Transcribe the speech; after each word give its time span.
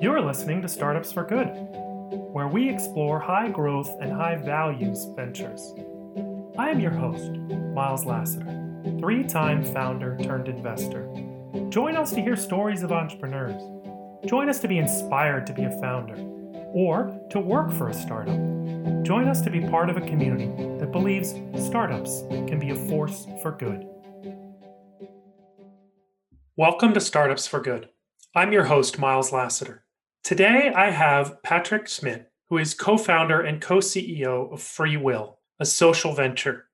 You're 0.00 0.20
listening 0.20 0.62
to 0.62 0.68
Startups 0.68 1.10
for 1.10 1.24
Good, 1.24 1.48
where 2.32 2.46
we 2.46 2.68
explore 2.68 3.18
high 3.18 3.48
growth 3.48 3.90
and 4.00 4.12
high 4.12 4.36
values 4.36 5.04
ventures. 5.16 5.74
I 6.56 6.70
am 6.70 6.78
your 6.78 6.92
host, 6.92 7.32
Miles 7.74 8.04
Lassiter, 8.04 8.46
three 9.00 9.24
time 9.24 9.64
founder 9.64 10.16
turned 10.22 10.46
investor. 10.46 11.12
Join 11.68 11.96
us 11.96 12.12
to 12.12 12.20
hear 12.20 12.36
stories 12.36 12.84
of 12.84 12.92
entrepreneurs. 12.92 13.60
Join 14.24 14.48
us 14.48 14.60
to 14.60 14.68
be 14.68 14.78
inspired 14.78 15.48
to 15.48 15.52
be 15.52 15.64
a 15.64 15.80
founder 15.80 16.14
or 16.72 17.20
to 17.30 17.40
work 17.40 17.72
for 17.72 17.88
a 17.88 17.94
startup. 17.94 18.38
Join 19.02 19.26
us 19.26 19.40
to 19.40 19.50
be 19.50 19.62
part 19.62 19.90
of 19.90 19.96
a 19.96 20.02
community 20.02 20.46
that 20.78 20.92
believes 20.92 21.34
startups 21.56 22.22
can 22.46 22.60
be 22.60 22.70
a 22.70 22.88
force 22.88 23.26
for 23.42 23.50
good. 23.50 23.84
Welcome 26.56 26.94
to 26.94 27.00
Startups 27.00 27.48
for 27.48 27.58
Good. 27.58 27.88
I'm 28.36 28.52
your 28.52 28.66
host, 28.66 29.00
Miles 29.00 29.32
Lassiter. 29.32 29.84
Today, 30.24 30.72
I 30.74 30.90
have 30.90 31.42
Patrick 31.42 31.88
Schmitt, 31.88 32.30
who 32.50 32.58
is 32.58 32.74
co 32.74 32.98
founder 32.98 33.40
and 33.40 33.60
co 33.60 33.78
CEO 33.78 34.52
of 34.52 34.60
FreeWill, 34.60 35.36
a 35.58 35.64
social 35.64 36.14
venture. 36.14 36.66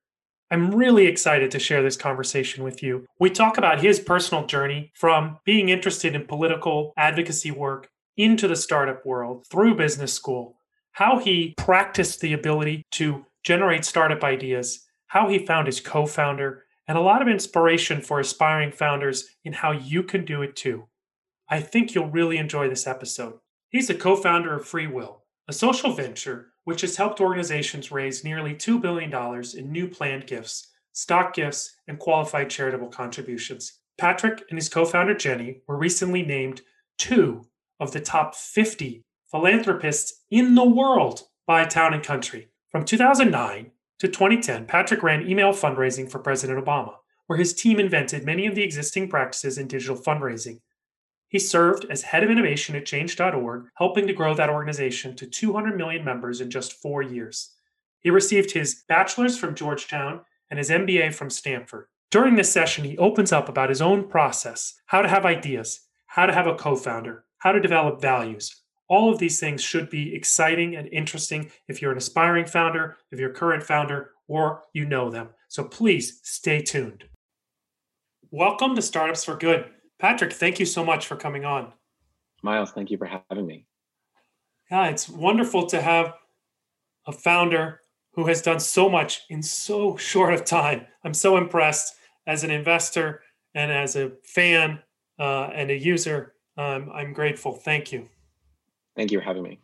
I'm 0.50 0.74
really 0.74 1.06
excited 1.06 1.50
to 1.52 1.58
share 1.58 1.82
this 1.82 1.96
conversation 1.96 2.64
with 2.64 2.82
you. 2.82 3.06
We 3.18 3.30
talk 3.30 3.56
about 3.58 3.80
his 3.80 3.98
personal 4.00 4.46
journey 4.46 4.92
from 4.94 5.38
being 5.44 5.68
interested 5.68 6.14
in 6.14 6.26
political 6.26 6.92
advocacy 6.96 7.50
work 7.50 7.88
into 8.16 8.46
the 8.46 8.56
startup 8.56 9.04
world 9.06 9.46
through 9.50 9.76
business 9.76 10.12
school, 10.12 10.56
how 10.92 11.18
he 11.18 11.54
practiced 11.56 12.20
the 12.20 12.32
ability 12.32 12.84
to 12.92 13.24
generate 13.42 13.84
startup 13.84 14.22
ideas, 14.22 14.84
how 15.08 15.28
he 15.28 15.44
found 15.44 15.66
his 15.66 15.80
co 15.80 16.06
founder, 16.06 16.64
and 16.86 16.98
a 16.98 17.02
lot 17.02 17.22
of 17.22 17.28
inspiration 17.28 18.00
for 18.00 18.20
aspiring 18.20 18.70
founders 18.70 19.26
in 19.44 19.52
how 19.52 19.72
you 19.72 20.02
can 20.02 20.24
do 20.24 20.42
it 20.42 20.56
too. 20.56 20.84
I 21.48 21.60
think 21.60 21.94
you'll 21.94 22.10
really 22.10 22.38
enjoy 22.38 22.68
this 22.68 22.86
episode. 22.86 23.34
He's 23.68 23.90
a 23.90 23.94
co 23.94 24.16
founder 24.16 24.54
of 24.54 24.64
FreeWill, 24.64 25.20
a 25.48 25.52
social 25.52 25.92
venture 25.92 26.48
which 26.64 26.80
has 26.80 26.96
helped 26.96 27.20
organizations 27.20 27.92
raise 27.92 28.24
nearly 28.24 28.54
$2 28.54 28.80
billion 28.80 29.12
in 29.56 29.72
new 29.72 29.86
planned 29.86 30.26
gifts, 30.26 30.68
stock 30.92 31.34
gifts, 31.34 31.76
and 31.86 31.98
qualified 31.98 32.48
charitable 32.48 32.88
contributions. 32.88 33.80
Patrick 33.98 34.42
and 34.48 34.58
his 34.58 34.68
co 34.68 34.84
founder 34.84 35.14
Jenny 35.14 35.60
were 35.68 35.76
recently 35.76 36.22
named 36.22 36.62
two 36.98 37.42
of 37.78 37.92
the 37.92 38.00
top 38.00 38.34
50 38.34 39.04
philanthropists 39.30 40.22
in 40.30 40.54
the 40.54 40.64
world 40.64 41.24
by 41.46 41.64
Town 41.64 41.92
and 41.92 42.02
Country. 42.02 42.48
From 42.70 42.84
2009 42.84 43.70
to 44.00 44.08
2010, 44.08 44.66
Patrick 44.66 45.02
ran 45.02 45.28
email 45.28 45.52
fundraising 45.52 46.10
for 46.10 46.18
President 46.18 46.64
Obama, 46.64 46.94
where 47.26 47.38
his 47.38 47.52
team 47.52 47.78
invented 47.78 48.24
many 48.24 48.46
of 48.46 48.54
the 48.54 48.62
existing 48.62 49.08
practices 49.08 49.58
in 49.58 49.68
digital 49.68 49.96
fundraising 49.96 50.60
he 51.34 51.40
served 51.40 51.84
as 51.90 52.02
head 52.02 52.22
of 52.22 52.30
innovation 52.30 52.76
at 52.76 52.86
change.org, 52.86 53.64
helping 53.74 54.06
to 54.06 54.12
grow 54.12 54.34
that 54.34 54.48
organization 54.48 55.16
to 55.16 55.26
200 55.26 55.76
million 55.76 56.04
members 56.04 56.40
in 56.40 56.48
just 56.48 56.74
four 56.74 57.02
years. 57.02 57.56
He 57.98 58.10
received 58.10 58.52
his 58.52 58.84
bachelor's 58.88 59.36
from 59.36 59.56
Georgetown 59.56 60.20
and 60.48 60.58
his 60.58 60.70
MBA 60.70 61.12
from 61.12 61.30
Stanford. 61.30 61.86
During 62.12 62.36
this 62.36 62.52
session, 62.52 62.84
he 62.84 62.96
opens 62.98 63.32
up 63.32 63.48
about 63.48 63.68
his 63.68 63.82
own 63.82 64.08
process, 64.08 64.74
how 64.86 65.02
to 65.02 65.08
have 65.08 65.26
ideas, 65.26 65.80
how 66.06 66.24
to 66.24 66.32
have 66.32 66.46
a 66.46 66.54
co 66.54 66.76
founder, 66.76 67.24
how 67.38 67.50
to 67.50 67.58
develop 67.58 68.00
values. 68.00 68.54
All 68.86 69.12
of 69.12 69.18
these 69.18 69.40
things 69.40 69.60
should 69.60 69.90
be 69.90 70.14
exciting 70.14 70.76
and 70.76 70.86
interesting 70.92 71.50
if 71.66 71.82
you're 71.82 71.90
an 71.90 71.98
aspiring 71.98 72.46
founder, 72.46 72.96
if 73.10 73.18
you're 73.18 73.32
a 73.32 73.34
current 73.34 73.64
founder, 73.64 74.12
or 74.28 74.62
you 74.72 74.84
know 74.84 75.10
them. 75.10 75.30
So 75.48 75.64
please 75.64 76.20
stay 76.22 76.60
tuned. 76.62 77.02
Welcome 78.30 78.76
to 78.76 78.82
Startups 78.82 79.24
for 79.24 79.36
Good. 79.36 79.73
Patrick, 79.98 80.32
thank 80.32 80.58
you 80.58 80.66
so 80.66 80.84
much 80.84 81.06
for 81.06 81.16
coming 81.16 81.44
on. 81.44 81.72
Miles, 82.42 82.72
thank 82.72 82.90
you 82.90 82.98
for 82.98 83.06
having 83.06 83.46
me. 83.46 83.66
Yeah, 84.70 84.88
it's 84.88 85.08
wonderful 85.08 85.66
to 85.66 85.80
have 85.80 86.14
a 87.06 87.12
founder 87.12 87.80
who 88.12 88.26
has 88.26 88.42
done 88.42 88.60
so 88.60 88.88
much 88.88 89.22
in 89.28 89.42
so 89.42 89.96
short 89.96 90.34
of 90.34 90.44
time. 90.44 90.86
I'm 91.04 91.14
so 91.14 91.36
impressed 91.36 91.94
as 92.26 92.44
an 92.44 92.50
investor 92.50 93.22
and 93.54 93.70
as 93.70 93.96
a 93.96 94.12
fan 94.24 94.80
uh, 95.18 95.50
and 95.54 95.70
a 95.70 95.76
user. 95.76 96.34
Um, 96.56 96.90
I'm 96.92 97.12
grateful. 97.12 97.54
Thank 97.54 97.92
you. 97.92 98.08
Thank 98.96 99.10
you 99.10 99.18
for 99.18 99.24
having 99.24 99.42
me. 99.42 99.60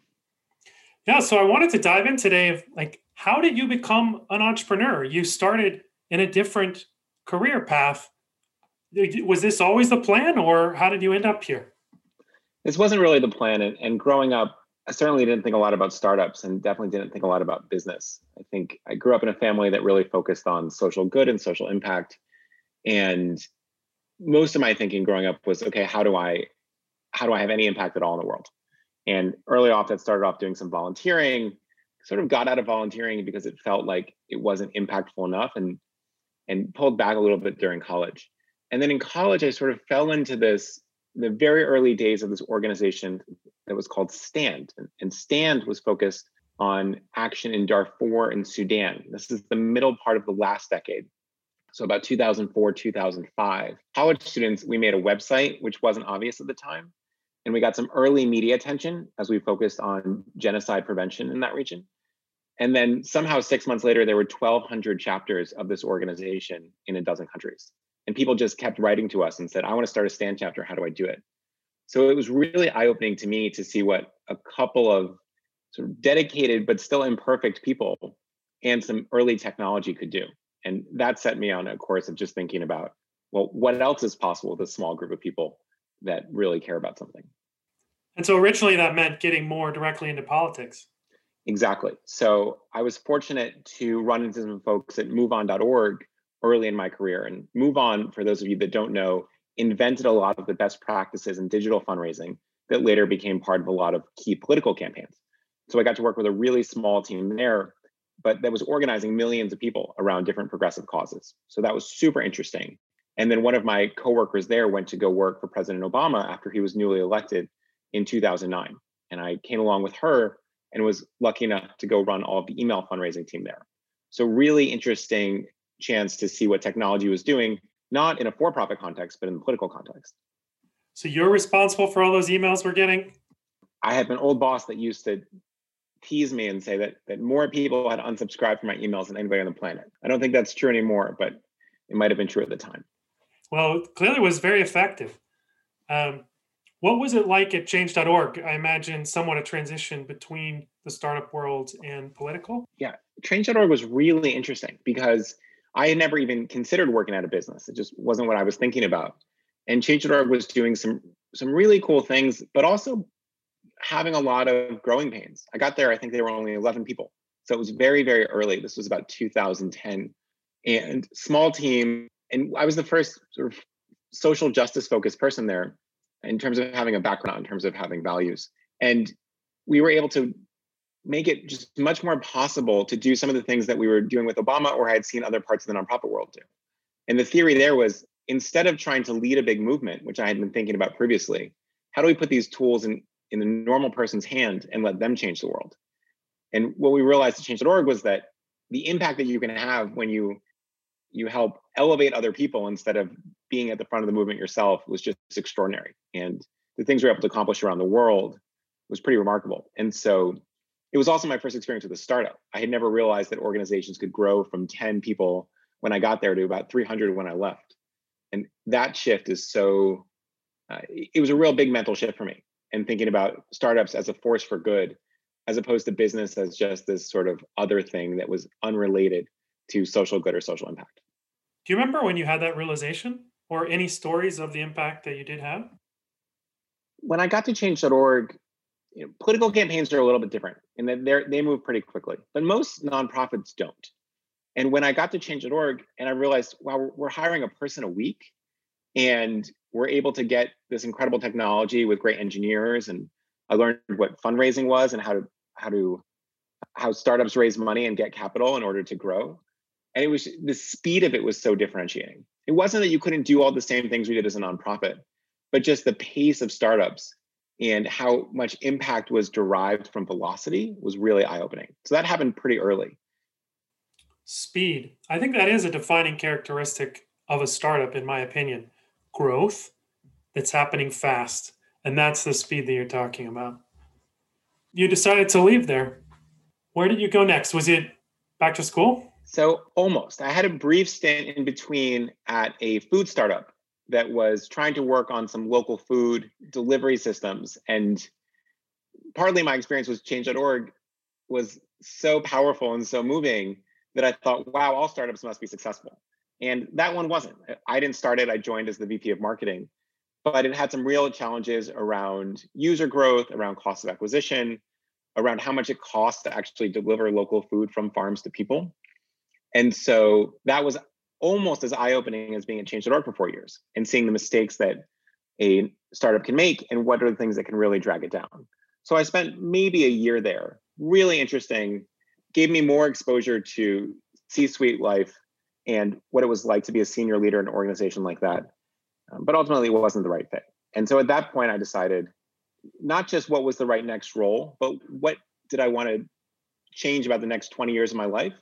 Yeah, 1.07 1.21
so 1.21 1.39
I 1.39 1.45
wanted 1.45 1.71
to 1.71 1.79
dive 1.79 2.07
in 2.07 2.17
today 2.17 2.49
of 2.51 2.63
like 2.77 3.01
how 3.15 3.41
did 3.41 3.57
you 3.57 3.69
become 3.69 4.23
an 4.31 4.43
entrepreneur? 4.43 5.05
You 5.05 5.25
started 5.25 5.83
in 6.11 6.21
a 6.21 6.31
different 6.31 6.87
career 7.27 7.65
path 7.65 8.09
was 8.93 9.43
this 9.43 9.61
always 9.61 9.91
the 9.91 10.01
plan 10.01 10.39
or 10.39 10.75
how 10.75 10.89
did 10.89 11.03
you 11.03 11.13
end 11.13 11.27
up 11.27 11.45
here? 11.45 11.73
This 12.65 12.79
wasn't 12.79 13.01
really 13.01 13.21
the 13.21 13.29
plan 13.29 13.63
and, 13.63 13.77
and, 13.81 13.99
growing 13.99 14.33
up 14.33 14.57
i 14.89 14.93
certainly 14.93 15.25
didn't 15.25 15.43
think 15.43 15.55
a 15.55 15.59
lot 15.59 15.75
about 15.75 15.93
startups 15.93 16.43
and 16.43 16.63
definitely 16.63 16.89
didn't 16.89 17.13
think 17.13 17.25
a 17.25 17.29
lot 17.29 17.43
about 17.43 17.69
business. 17.71 18.21
I 18.39 18.43
think 18.51 18.79
i 18.89 18.95
grew 18.95 19.15
up 19.15 19.23
in 19.23 19.29
a 19.29 19.35
family 19.35 19.71
that 19.71 19.83
really 19.83 20.05
focused 20.05 20.47
on 20.47 20.71
social 20.71 21.05
good 21.05 21.29
and 21.29 21.41
social 21.41 21.69
impact 21.69 22.19
and 22.87 23.39
most 24.19 24.55
of 24.55 24.61
my 24.61 24.75
thinking 24.75 25.05
growing 25.05 25.27
up 25.27 25.47
was 25.47 25.63
okay 25.63 25.85
how 25.85 26.03
do 26.03 26.17
i 26.17 26.45
how 27.13 27.27
do 27.27 27.33
i 27.33 27.41
have 27.41 27.51
any 27.51 27.67
impact 27.67 27.97
at 27.97 28.03
all 28.03 28.15
in 28.15 28.21
the 28.21 28.27
world? 28.27 28.47
And 29.07 29.35
early 29.47 29.71
off 29.71 29.89
that 29.89 30.01
started 30.01 30.27
off 30.27 30.39
doing 30.39 30.55
some 30.55 30.71
volunteering 30.71 31.57
sort 32.05 32.21
of 32.21 32.29
got 32.29 32.49
out 32.49 32.59
of 32.59 32.67
volunteering 32.67 33.25
because 33.25 33.47
it 33.47 33.59
felt 33.63 33.85
like 33.85 34.15
it 34.29 34.41
wasn't 34.41 34.75
impactful 34.75 35.27
enough 35.27 35.53
and 35.57 35.79
and 36.49 36.75
pulled 36.75 36.99
back 36.99 37.17
a 37.17 37.21
little 37.21 37.39
bit 37.39 37.59
during 37.59 37.81
college 37.81 38.31
and 38.71 38.81
then 38.81 38.91
in 38.91 38.99
college, 38.99 39.43
I 39.43 39.51
sort 39.51 39.73
of 39.73 39.81
fell 39.89 40.13
into 40.13 40.37
this 40.37 40.81
the 41.17 41.31
very 41.31 41.65
early 41.65 41.95
days 41.95 42.23
of 42.23 42.31
this 42.31 42.43
organization 42.43 43.21
that 43.67 43.75
was 43.75 43.89
called 43.89 44.13
Stand. 44.13 44.73
And 45.01 45.13
Stand 45.13 45.65
was 45.65 45.81
focused 45.81 46.31
on 46.61 47.01
action 47.17 47.53
in 47.53 47.67
Darfur 47.67 48.31
and 48.31 48.47
Sudan. 48.47 49.05
This 49.11 49.31
is 49.31 49.43
the 49.51 49.57
middle 49.57 49.97
part 49.97 50.17
of 50.17 50.25
the 50.25 50.33
last 50.33 50.71
decade. 50.71 51.07
So 51.73 51.85
about 51.85 52.05
2004, 52.05 52.73
2005. 52.73 53.75
College 53.95 54.23
students, 54.23 54.65
we 54.65 54.79
made 54.79 54.95
a 54.95 55.01
website, 55.01 55.61
which 55.63 55.83
wasn't 55.83 56.07
obvious 56.07 56.41
at 56.41 56.47
the 56.47 56.55
time. 56.55 56.93
And 57.45 57.55
we 57.55 57.61
got 57.61 57.75
some 57.75 57.89
early 57.95 58.27
media 58.27 58.55
attention 58.55 59.09
as 59.19 59.31
we 59.31 59.39
focused 59.39 59.81
on 59.81 60.25
genocide 60.37 60.85
prevention 60.85 61.31
in 61.31 61.41
that 61.41 61.55
region. 61.55 61.87
And 62.59 62.77
then 62.77 63.03
somehow 63.03 63.41
six 63.41 63.67
months 63.67 63.85
later, 63.85 64.05
there 64.05 64.17
were 64.17 64.29
1,200 64.29 65.01
chapters 65.01 65.53
of 65.53 65.67
this 65.67 65.83
organization 65.83 66.71
in 66.87 66.97
a 66.97 67.03
dozen 67.03 67.27
countries 67.27 67.73
and 68.07 68.17
people 68.17 68.35
just 68.35 68.59
kept 68.59 68.79
writing 68.79 69.09
to 69.09 69.23
us 69.23 69.39
and 69.39 69.51
said 69.51 69.65
i 69.65 69.73
want 69.75 69.85
to 69.85 69.91
start 69.91 70.07
a 70.07 70.11
stand 70.11 70.39
chapter 70.39 70.63
how 70.63 70.75
do 70.75 70.85
i 70.85 70.91
do 70.91 71.05
it? 71.05 71.23
So 71.91 72.09
it 72.09 72.15
was 72.15 72.31
really 72.31 72.71
eye-opening 72.71 73.17
to 73.17 73.27
me 73.27 73.51
to 73.51 73.65
see 73.65 73.83
what 73.83 74.13
a 74.29 74.37
couple 74.57 74.93
of 74.93 75.17
sort 75.73 75.89
of 75.89 76.01
dedicated 76.01 76.65
but 76.65 76.81
still 76.81 77.03
imperfect 77.03 77.65
people 77.65 78.17
and 78.63 78.83
some 78.83 79.09
early 79.11 79.37
technology 79.37 79.93
could 79.93 80.11
do. 80.11 80.27
And 80.65 80.85
that 80.95 81.19
set 81.19 81.37
me 81.37 81.51
on 81.51 81.67
a 81.67 81.77
course 81.77 82.09
of 82.09 82.15
just 82.15 82.33
thinking 82.33 82.63
about 82.63 82.93
well 83.33 83.51
what 83.53 83.83
else 83.83 84.05
is 84.05 84.15
possible 84.15 84.57
with 84.57 84.69
a 84.69 84.71
small 84.71 84.95
group 84.95 85.11
of 85.11 85.21
people 85.21 85.59
that 86.03 86.27
really 86.31 86.61
care 86.61 86.77
about 86.77 86.97
something? 86.97 87.25
And 88.17 88.25
so 88.25 88.37
originally 88.37 88.77
that 88.77 88.95
meant 88.95 89.19
getting 89.19 89.49
more 89.49 89.73
directly 89.73 90.11
into 90.11 90.23
politics. 90.23 90.87
Exactly. 91.47 91.95
So 92.05 92.59
i 92.73 92.83
was 92.83 92.97
fortunate 92.99 93.65
to 93.79 94.01
run 94.01 94.25
into 94.25 94.43
some 94.43 94.61
folks 94.61 95.01
at 95.01 95.09
moveon.org 95.09 96.05
early 96.43 96.69
in 96.69 96.75
my 96.75 96.89
career. 96.89 97.25
And 97.25 97.47
MoveOn, 97.57 98.15
for 98.15 98.25
those 98.25 98.43
of 98.43 98.49
you 98.49 98.57
that 98.59 98.73
don't 98.73 98.93
know, 98.93 99.27
invented 99.57 100.07
a 100.07 100.13
lot 100.13 100.39
of 100.39 100.47
the 100.47 100.55
best 100.55 100.81
practices 100.81 101.39
in 101.39 101.49
digital 101.49 101.81
fundraising 101.81 102.37
that 102.69 102.83
later 102.83 103.07
became 103.07 103.41
part 103.41 103.61
of 103.61 103.67
a 103.67 103.73
lot 103.73 103.95
of 103.95 104.05
key 104.17 104.35
political 104.35 104.75
campaigns. 104.75 105.17
So 105.69 105.79
I 105.79 105.83
got 105.83 105.97
to 105.97 106.03
work 106.03 106.17
with 106.17 106.27
a 106.27 106.33
really 106.33 106.63
small 106.63 107.03
team 107.03 107.37
there, 107.37 107.75
but 108.23 108.43
that 108.43 108.53
was 108.53 108.63
organizing 108.63 109.17
millions 109.17 109.53
of 109.53 109.59
people 109.59 109.95
around 109.99 110.25
different 110.25 110.51
progressive 110.51 110.87
causes. 110.87 111.35
So 111.49 111.61
that 111.63 111.75
was 111.75 111.91
super 111.91 112.23
interesting. 112.23 112.79
And 113.17 113.31
then 113.31 113.43
one 113.43 113.55
of 113.55 113.65
my 113.65 113.89
coworkers 113.99 114.47
there 114.47 114.69
went 114.69 114.89
to 114.89 114.97
go 114.97 115.11
work 115.11 115.41
for 115.41 115.49
President 115.49 115.85
Obama 115.85 116.25
after 116.25 116.51
he 116.51 116.61
was 116.61 116.77
newly 116.77 117.01
elected 117.01 117.49
in 117.93 118.05
2009. 118.05 118.77
And 119.11 119.21
I 119.21 119.37
came 119.37 119.61
along 119.61 119.83
with 119.83 119.95
her 119.97 120.39
and 120.73 120.85
was 120.85 121.05
lucky 121.21 121.45
enough 121.45 121.77
to 121.79 121.87
go 121.87 122.03
run 122.03 122.23
all 122.23 122.39
of 122.39 122.47
the 122.47 122.61
email 122.61 122.87
fundraising 122.91 123.27
team 123.27 123.45
there. 123.45 123.67
So 124.11 124.25
really 124.25 124.67
interesting 124.67 125.47
chance 125.81 126.17
to 126.19 126.29
see 126.29 126.47
what 126.47 126.63
technology 126.63 127.09
was 127.09 127.23
doing, 127.23 127.59
not 127.91 128.21
in 128.21 128.27
a 128.27 128.33
for 128.33 128.53
profit 128.53 128.79
context, 128.79 129.19
but 129.21 129.29
in 129.29 129.35
the 129.35 129.41
political 129.41 129.69
context. 129.69 130.15
So 130.95 131.09
you're 131.09 131.31
responsible 131.31 131.87
for 131.87 132.03
all 132.03 132.13
those 132.13 132.29
emails 132.29 132.65
we're 132.65 132.73
getting? 132.73 133.13
I 133.83 133.95
had 133.95 134.11
an 134.11 134.19
old 134.19 134.39
boss 134.39 134.67
that 134.67 134.77
used 134.77 135.05
to 135.05 135.23
tease 136.03 136.33
me 136.33 136.49
and 136.49 136.63
say 136.63 136.79
that 136.79 136.97
that 137.09 137.21
more 137.21 137.49
people 137.49 137.91
had 137.91 137.99
unsubscribed 137.99 138.61
from 138.61 138.69
my 138.69 138.77
emails 138.77 139.09
than 139.09 139.17
anybody 139.17 139.41
on 139.41 139.47
the 139.47 139.53
planet. 139.53 139.91
I 140.05 140.09
don't 140.09 140.21
think 140.21 140.33
that's 140.33 140.55
true 140.55 140.71
anymore, 140.71 141.17
but 141.19 141.41
it 141.89 141.97
might 141.97 142.11
have 142.11 142.19
been 142.19 142.29
true 142.29 142.43
at 142.43 142.49
the 142.49 142.57
time. 142.57 142.85
Well, 143.51 143.83
clearly 143.95 144.19
it 144.19 144.23
was 144.23 144.39
very 144.39 144.63
effective. 144.63 145.19
Um, 145.89 146.25
what 146.81 146.99
was 146.99 147.15
it 147.15 147.27
like 147.27 147.55
at 147.55 147.67
change.org? 147.67 148.41
I 148.41 148.53
imagine 148.53 149.05
somewhat 149.05 149.37
a 149.37 149.43
transition 149.43 150.05
between 150.05 150.67
the 150.85 150.91
startup 150.91 151.35
world 151.35 151.73
and 151.85 152.15
political. 152.15 152.65
Yeah, 152.79 152.95
change.org 153.23 153.69
was 153.69 153.85
really 153.85 154.31
interesting 154.31 154.79
because 154.85 155.35
I 155.75 155.89
had 155.89 155.99
never 155.99 156.19
even 156.19 156.47
considered 156.47 156.93
working 156.93 157.15
at 157.15 157.25
a 157.25 157.29
business. 157.29 157.69
It 157.69 157.77
just 157.77 157.95
wasn't 157.97 158.29
what 158.29 158.37
I 158.37 158.43
was 158.43 158.57
thinking 158.57 158.85
about. 158.85 159.17
And 159.69 159.83
Change.org 159.83 160.29
was 160.29 160.47
doing 160.47 160.75
some 160.75 161.01
some 161.35 161.49
really 161.49 161.81
cool 161.81 162.01
things, 162.01 162.43
but 162.55 162.65
also 162.65 163.07
having 163.81 164.15
a 164.15 164.21
lot 164.21 164.49
of 164.49 164.83
growing 164.83 165.11
pains. 165.11 165.47
I 165.55 165.59
got 165.59 165.77
there, 165.77 165.93
I 165.93 165.97
think 165.97 166.13
they 166.13 166.23
were 166.23 166.31
only 166.31 166.55
11 166.55 166.85
people. 166.85 167.13
So 167.45 167.55
it 167.55 167.59
was 167.59 167.71
very, 167.71 168.03
very 168.03 168.27
early. 168.27 168.61
This 168.61 168.77
was 168.77 168.87
about 168.87 169.09
2010 169.09 170.15
and 170.67 171.09
small 171.15 171.51
team. 171.51 172.09
And 172.31 172.53
I 172.57 172.65
was 172.67 172.77
the 172.77 172.85
first 172.85 173.21
sort 173.33 173.53
of 173.53 173.61
social 174.13 174.51
justice 174.51 174.89
focused 174.89 175.19
person 175.19 175.47
there 175.47 175.77
in 176.23 176.39
terms 176.39 176.59
of 176.59 176.73
having 176.75 176.97
a 176.97 177.01
background, 177.01 177.39
in 177.39 177.45
terms 177.45 177.65
of 177.65 177.75
having 177.75 178.03
values. 178.03 178.51
And 178.81 179.11
we 179.67 179.81
were 179.81 179.91
able 179.91 180.09
to 180.11 180.35
make 181.05 181.29
it 181.29 181.49
just 181.49 181.79
much 181.79 182.03
more 182.03 182.21
possible 182.21 182.85
to 182.85 182.97
do 182.97 183.17
some 183.17 183.31
of 183.31 183.37
the 183.37 183.43
things 183.43 183.67
that 183.67 183.79
we 183.79 183.89
were 183.89 184.01
doing 184.01 184.27
with 184.27 184.37
Obama 184.37 184.77
or 184.77 184.89
I 184.89 184.93
had 184.93 185.07
seen 185.07 185.25
other 185.25 185.41
parts 185.41 185.67
of 185.67 185.73
the 185.73 185.81
nonprofit 185.81 186.11
world 186.11 186.31
do. 186.33 186.41
And 187.09 187.19
the 187.19 187.25
theory 187.25 187.55
there 187.55 187.75
was 187.75 188.05
instead 188.29 188.67
of 188.67 188.77
trying 188.77 189.03
to 189.05 189.13
lead 189.13 189.39
a 189.39 189.43
big 189.43 189.61
movement, 189.61 190.05
which 190.05 190.21
I 190.21 190.29
had 190.29 190.39
been 190.39 190.51
thinking 190.51 190.75
about 190.75 190.97
previously, 190.97 191.53
how 191.93 192.03
do 192.03 192.07
we 192.07 192.15
put 192.15 192.29
these 192.29 192.49
tools 192.49 192.85
in, 192.85 193.03
in 193.31 193.41
the 193.41 193.45
normal 193.45 193.91
person's 193.91 194.25
hand 194.25 194.69
and 194.73 194.83
let 194.83 195.01
them 195.01 195.17
change 195.17 195.41
the 195.41 195.49
world? 195.49 195.75
And 196.53 196.75
what 196.77 196.93
we 196.93 197.03
realized 197.03 197.39
at 197.39 197.45
change.org 197.45 197.87
was 197.87 198.03
that 198.03 198.25
the 198.71 198.87
impact 198.87 199.19
that 199.19 199.27
you 199.27 199.41
can 199.41 199.51
have 199.51 199.93
when 199.95 200.09
you 200.09 200.41
you 201.13 201.27
help 201.27 201.59
elevate 201.77 202.13
other 202.13 202.33
people 202.33 202.69
instead 202.69 202.97
of 202.97 203.11
being 203.49 203.71
at 203.71 203.79
the 203.79 203.85
front 203.85 204.05
of 204.05 204.07
the 204.07 204.13
movement 204.13 204.39
yourself 204.39 204.87
was 204.87 205.03
just 205.03 205.19
extraordinary. 205.37 205.93
And 206.15 206.41
the 206.79 206.85
things 206.85 207.03
we 207.03 207.09
were 207.09 207.13
able 207.13 207.23
to 207.23 207.27
accomplish 207.27 207.65
around 207.65 207.79
the 207.79 207.85
world 207.85 208.39
was 208.89 209.01
pretty 209.01 209.17
remarkable. 209.17 209.67
And 209.77 209.93
so 209.93 210.37
it 210.93 210.99
was 210.99 211.09
also 211.09 211.29
my 211.29 211.39
first 211.39 211.57
experience 211.57 211.85
with 211.85 211.93
a 211.93 211.97
startup. 211.97 212.41
I 212.53 212.61
had 212.61 212.69
never 212.69 212.91
realized 212.91 213.31
that 213.31 213.39
organizations 213.39 213.99
could 213.99 214.13
grow 214.13 214.43
from 214.45 214.67
10 214.67 215.01
people 215.01 215.49
when 215.81 215.93
I 215.93 215.99
got 215.99 216.21
there 216.21 216.35
to 216.35 216.45
about 216.45 216.71
300 216.71 217.15
when 217.15 217.27
I 217.27 217.33
left. 217.33 217.77
And 218.33 218.47
that 218.67 218.97
shift 218.97 219.29
is 219.29 219.51
so, 219.51 220.07
uh, 220.71 220.81
it 220.89 221.21
was 221.21 221.31
a 221.31 221.37
real 221.37 221.53
big 221.53 221.71
mental 221.71 221.95
shift 221.95 222.19
for 222.19 222.25
me. 222.25 222.43
And 222.73 222.87
thinking 222.87 223.09
about 223.09 223.45
startups 223.53 223.95
as 223.95 224.09
a 224.09 224.15
force 224.15 224.43
for 224.43 224.59
good, 224.59 224.97
as 225.47 225.57
opposed 225.57 225.87
to 225.87 225.93
business 225.93 226.37
as 226.39 226.57
just 226.57 226.87
this 226.87 227.11
sort 227.11 227.29
of 227.29 227.41
other 227.57 227.83
thing 227.83 228.17
that 228.19 228.29
was 228.29 228.49
unrelated 228.63 229.27
to 229.73 229.85
social 229.85 230.21
good 230.21 230.35
or 230.35 230.41
social 230.41 230.69
impact. 230.69 231.01
Do 231.67 231.73
you 231.73 231.79
remember 231.79 232.03
when 232.03 232.17
you 232.17 232.25
had 232.25 232.43
that 232.43 232.57
realization 232.57 233.27
or 233.49 233.67
any 233.67 233.89
stories 233.89 234.39
of 234.39 234.53
the 234.53 234.61
impact 234.61 235.05
that 235.05 235.17
you 235.17 235.25
did 235.25 235.41
have? 235.41 235.69
When 236.99 237.21
I 237.21 237.27
got 237.27 237.47
to 237.47 237.53
change.org, 237.53 238.37
you 238.93 239.07
know, 239.07 239.13
political 239.21 239.51
campaigns 239.51 239.93
are 239.93 240.01
a 240.01 240.05
little 240.05 240.21
bit 240.21 240.31
different 240.31 240.59
in 240.77 240.87
that 240.87 241.05
they 241.05 241.23
they 241.29 241.43
move 241.43 241.65
pretty 241.65 241.81
quickly, 241.81 242.17
but 242.35 242.43
most 242.43 242.85
nonprofits 242.85 243.55
don't. 243.57 243.89
And 244.57 244.73
when 244.73 244.85
I 244.85 244.93
got 244.93 245.13
to 245.13 245.19
change.org 245.19 245.83
and 245.99 246.09
I 246.09 246.13
realized, 246.13 246.57
wow, 246.61 246.91
we're 246.97 247.09
hiring 247.09 247.45
a 247.45 247.49
person 247.49 247.85
a 247.85 247.89
week 247.89 248.21
and 248.97 249.49
we're 249.73 249.89
able 249.89 250.13
to 250.15 250.25
get 250.25 250.49
this 250.69 250.85
incredible 250.85 251.21
technology 251.21 251.85
with 251.85 252.01
great 252.01 252.19
engineers. 252.19 252.89
And 252.89 253.09
I 253.49 253.55
learned 253.55 253.79
what 253.97 254.21
fundraising 254.21 254.67
was 254.67 254.93
and 254.93 255.01
how 255.01 255.13
to 255.13 255.27
how 255.55 255.71
to 255.71 256.03
how 256.75 256.93
startups 256.93 257.37
raise 257.37 257.59
money 257.59 257.87
and 257.87 257.97
get 257.97 258.13
capital 258.13 258.57
in 258.57 258.63
order 258.63 258.83
to 258.83 258.95
grow. 258.95 259.41
And 259.95 260.05
it 260.05 260.09
was 260.09 260.29
the 260.45 260.55
speed 260.55 261.05
of 261.05 261.15
it 261.15 261.23
was 261.23 261.41
so 261.41 261.55
differentiating. 261.55 262.25
It 262.47 262.53
wasn't 262.53 262.83
that 262.83 262.89
you 262.89 262.99
couldn't 262.99 263.23
do 263.23 263.43
all 263.43 263.53
the 263.53 263.61
same 263.61 263.89
things 263.89 264.09
we 264.09 264.15
did 264.15 264.27
as 264.27 264.37
a 264.37 264.41
nonprofit, 264.41 264.97
but 265.53 265.63
just 265.63 265.85
the 265.85 265.93
pace 265.93 266.43
of 266.43 266.51
startups 266.51 267.15
and 267.61 267.87
how 267.87 268.29
much 268.33 268.57
impact 268.63 269.11
was 269.11 269.29
derived 269.29 269.89
from 269.89 270.07
velocity 270.07 270.75
was 270.81 270.97
really 270.97 271.25
eye-opening. 271.25 271.69
So 271.85 271.95
that 271.95 272.07
happened 272.07 272.37
pretty 272.37 272.59
early. 272.59 272.97
Speed. 274.25 274.97
I 275.09 275.19
think 275.19 275.35
that 275.35 275.49
is 275.49 275.65
a 275.65 275.71
defining 275.71 276.17
characteristic 276.17 277.07
of 277.29 277.43
a 277.43 277.47
startup, 277.47 277.95
in 277.95 278.07
my 278.07 278.21
opinion. 278.21 278.71
Growth 279.13 279.71
that's 280.35 280.53
happening 280.53 280.91
fast. 280.91 281.53
And 281.85 281.99
that's 281.99 282.25
the 282.25 282.35
speed 282.35 282.67
that 282.67 282.73
you're 282.73 282.85
talking 282.85 283.27
about. 283.27 283.59
You 284.73 284.87
decided 284.87 285.29
to 285.31 285.43
leave 285.43 285.67
there. 285.67 286.03
Where 286.75 286.89
did 286.89 287.01
you 287.01 287.09
go 287.09 287.25
next? 287.25 287.55
Was 287.55 287.69
it 287.69 287.91
back 288.39 288.55
to 288.55 288.63
school? 288.63 289.13
So 289.25 289.63
almost. 289.75 290.23
I 290.23 290.31
had 290.31 290.45
a 290.45 290.51
brief 290.51 290.89
stint 290.89 291.37
in 291.37 291.45
between 291.45 292.11
at 292.27 292.55
a 292.61 292.81
food 292.81 293.09
startup 293.09 293.53
that 293.91 294.11
was 294.11 294.49
trying 294.49 294.75
to 294.75 294.83
work 294.83 295.11
on 295.11 295.29
some 295.29 295.49
local 295.49 295.79
food 295.79 296.31
delivery 296.51 296.97
systems. 296.97 297.59
And 297.69 298.07
partly 299.15 299.43
my 299.43 299.55
experience 299.55 299.89
with 299.89 300.05
change.org 300.05 300.73
was 301.29 301.61
so 301.83 302.21
powerful 302.21 302.75
and 302.75 302.87
so 302.87 303.03
moving 303.03 303.59
that 303.95 304.05
I 304.05 304.13
thought, 304.13 304.53
wow, 304.53 304.75
all 304.75 304.89
startups 304.89 305.25
must 305.25 305.41
be 305.41 305.47
successful. 305.47 306.01
And 306.41 306.69
that 306.75 306.95
one 306.95 307.09
wasn't. 307.09 307.37
I 307.67 307.81
didn't 307.81 307.97
start 307.97 308.21
it, 308.21 308.31
I 308.31 308.39
joined 308.39 308.69
as 308.69 308.79
the 308.79 308.87
VP 308.87 309.11
of 309.11 309.21
marketing, 309.21 309.69
but 310.25 310.47
it 310.47 310.55
had 310.55 310.71
some 310.71 310.87
real 310.87 311.11
challenges 311.11 311.71
around 311.71 312.45
user 312.55 312.87
growth, 312.87 313.31
around 313.31 313.57
cost 313.57 313.85
of 313.85 313.91
acquisition, 313.91 314.61
around 315.17 315.41
how 315.41 315.53
much 315.53 315.71
it 315.71 315.81
costs 315.81 316.23
to 316.23 316.35
actually 316.35 316.69
deliver 316.69 317.11
local 317.11 317.43
food 317.43 317.71
from 317.73 317.91
farms 317.91 318.23
to 318.23 318.31
people. 318.31 318.75
And 319.55 319.75
so 319.75 320.35
that 320.45 320.65
was 320.65 320.79
almost 321.21 321.65
as 321.65 321.73
eye-opening 321.73 322.35
as 322.35 322.45
being 322.45 322.61
at 322.61 322.67
change.org 322.67 323.05
for 323.05 323.13
four 323.13 323.29
years 323.29 323.61
and 323.77 323.87
seeing 323.87 324.07
the 324.07 324.13
mistakes 324.13 324.57
that 324.57 324.85
a 325.41 325.73
startup 325.93 326.25
can 326.25 326.35
make 326.35 326.67
and 326.71 326.85
what 326.85 327.03
are 327.03 327.11
the 327.11 327.17
things 327.17 327.37
that 327.37 327.45
can 327.45 327.57
really 327.57 327.79
drag 327.79 328.05
it 328.05 328.11
down. 328.11 328.47
So 328.83 328.97
I 328.97 329.03
spent 329.03 329.41
maybe 329.41 329.85
a 329.85 329.89
year 329.89 330.21
there. 330.21 330.59
Really 330.79 331.21
interesting, 331.21 331.85
gave 332.33 332.51
me 332.51 332.61
more 332.61 332.87
exposure 332.87 333.41
to 333.41 333.95
C-suite 334.29 334.81
life 334.81 335.19
and 335.67 336.01
what 336.11 336.25
it 336.25 336.29
was 336.29 336.45
like 336.45 336.65
to 336.65 336.73
be 336.73 336.81
a 336.81 336.87
senior 336.87 337.19
leader 337.19 337.41
in 337.41 337.49
an 337.49 337.55
organization 337.55 338.03
like 338.03 338.21
that. 338.21 338.51
Um, 339.13 339.25
but 339.25 339.35
ultimately, 339.35 339.69
it 339.69 339.73
wasn't 339.73 340.05
the 340.05 340.11
right 340.11 340.29
fit. 340.31 340.45
And 340.75 340.89
so 340.89 340.99
at 340.99 341.09
that 341.09 341.33
point, 341.33 341.51
I 341.51 341.59
decided 341.59 342.09
not 342.81 343.09
just 343.09 343.29
what 343.29 343.45
was 343.45 343.57
the 343.57 343.67
right 343.67 343.85
next 343.85 344.17
role, 344.17 344.57
but 344.61 344.75
what 344.89 345.17
did 345.49 345.61
I 345.61 345.69
want 345.69 345.89
to 345.89 346.07
change 346.73 347.07
about 347.07 347.21
the 347.21 347.27
next 347.27 347.51
20 347.51 347.73
years 347.73 347.91
of 347.91 347.97
my 347.97 348.05
life 348.05 348.35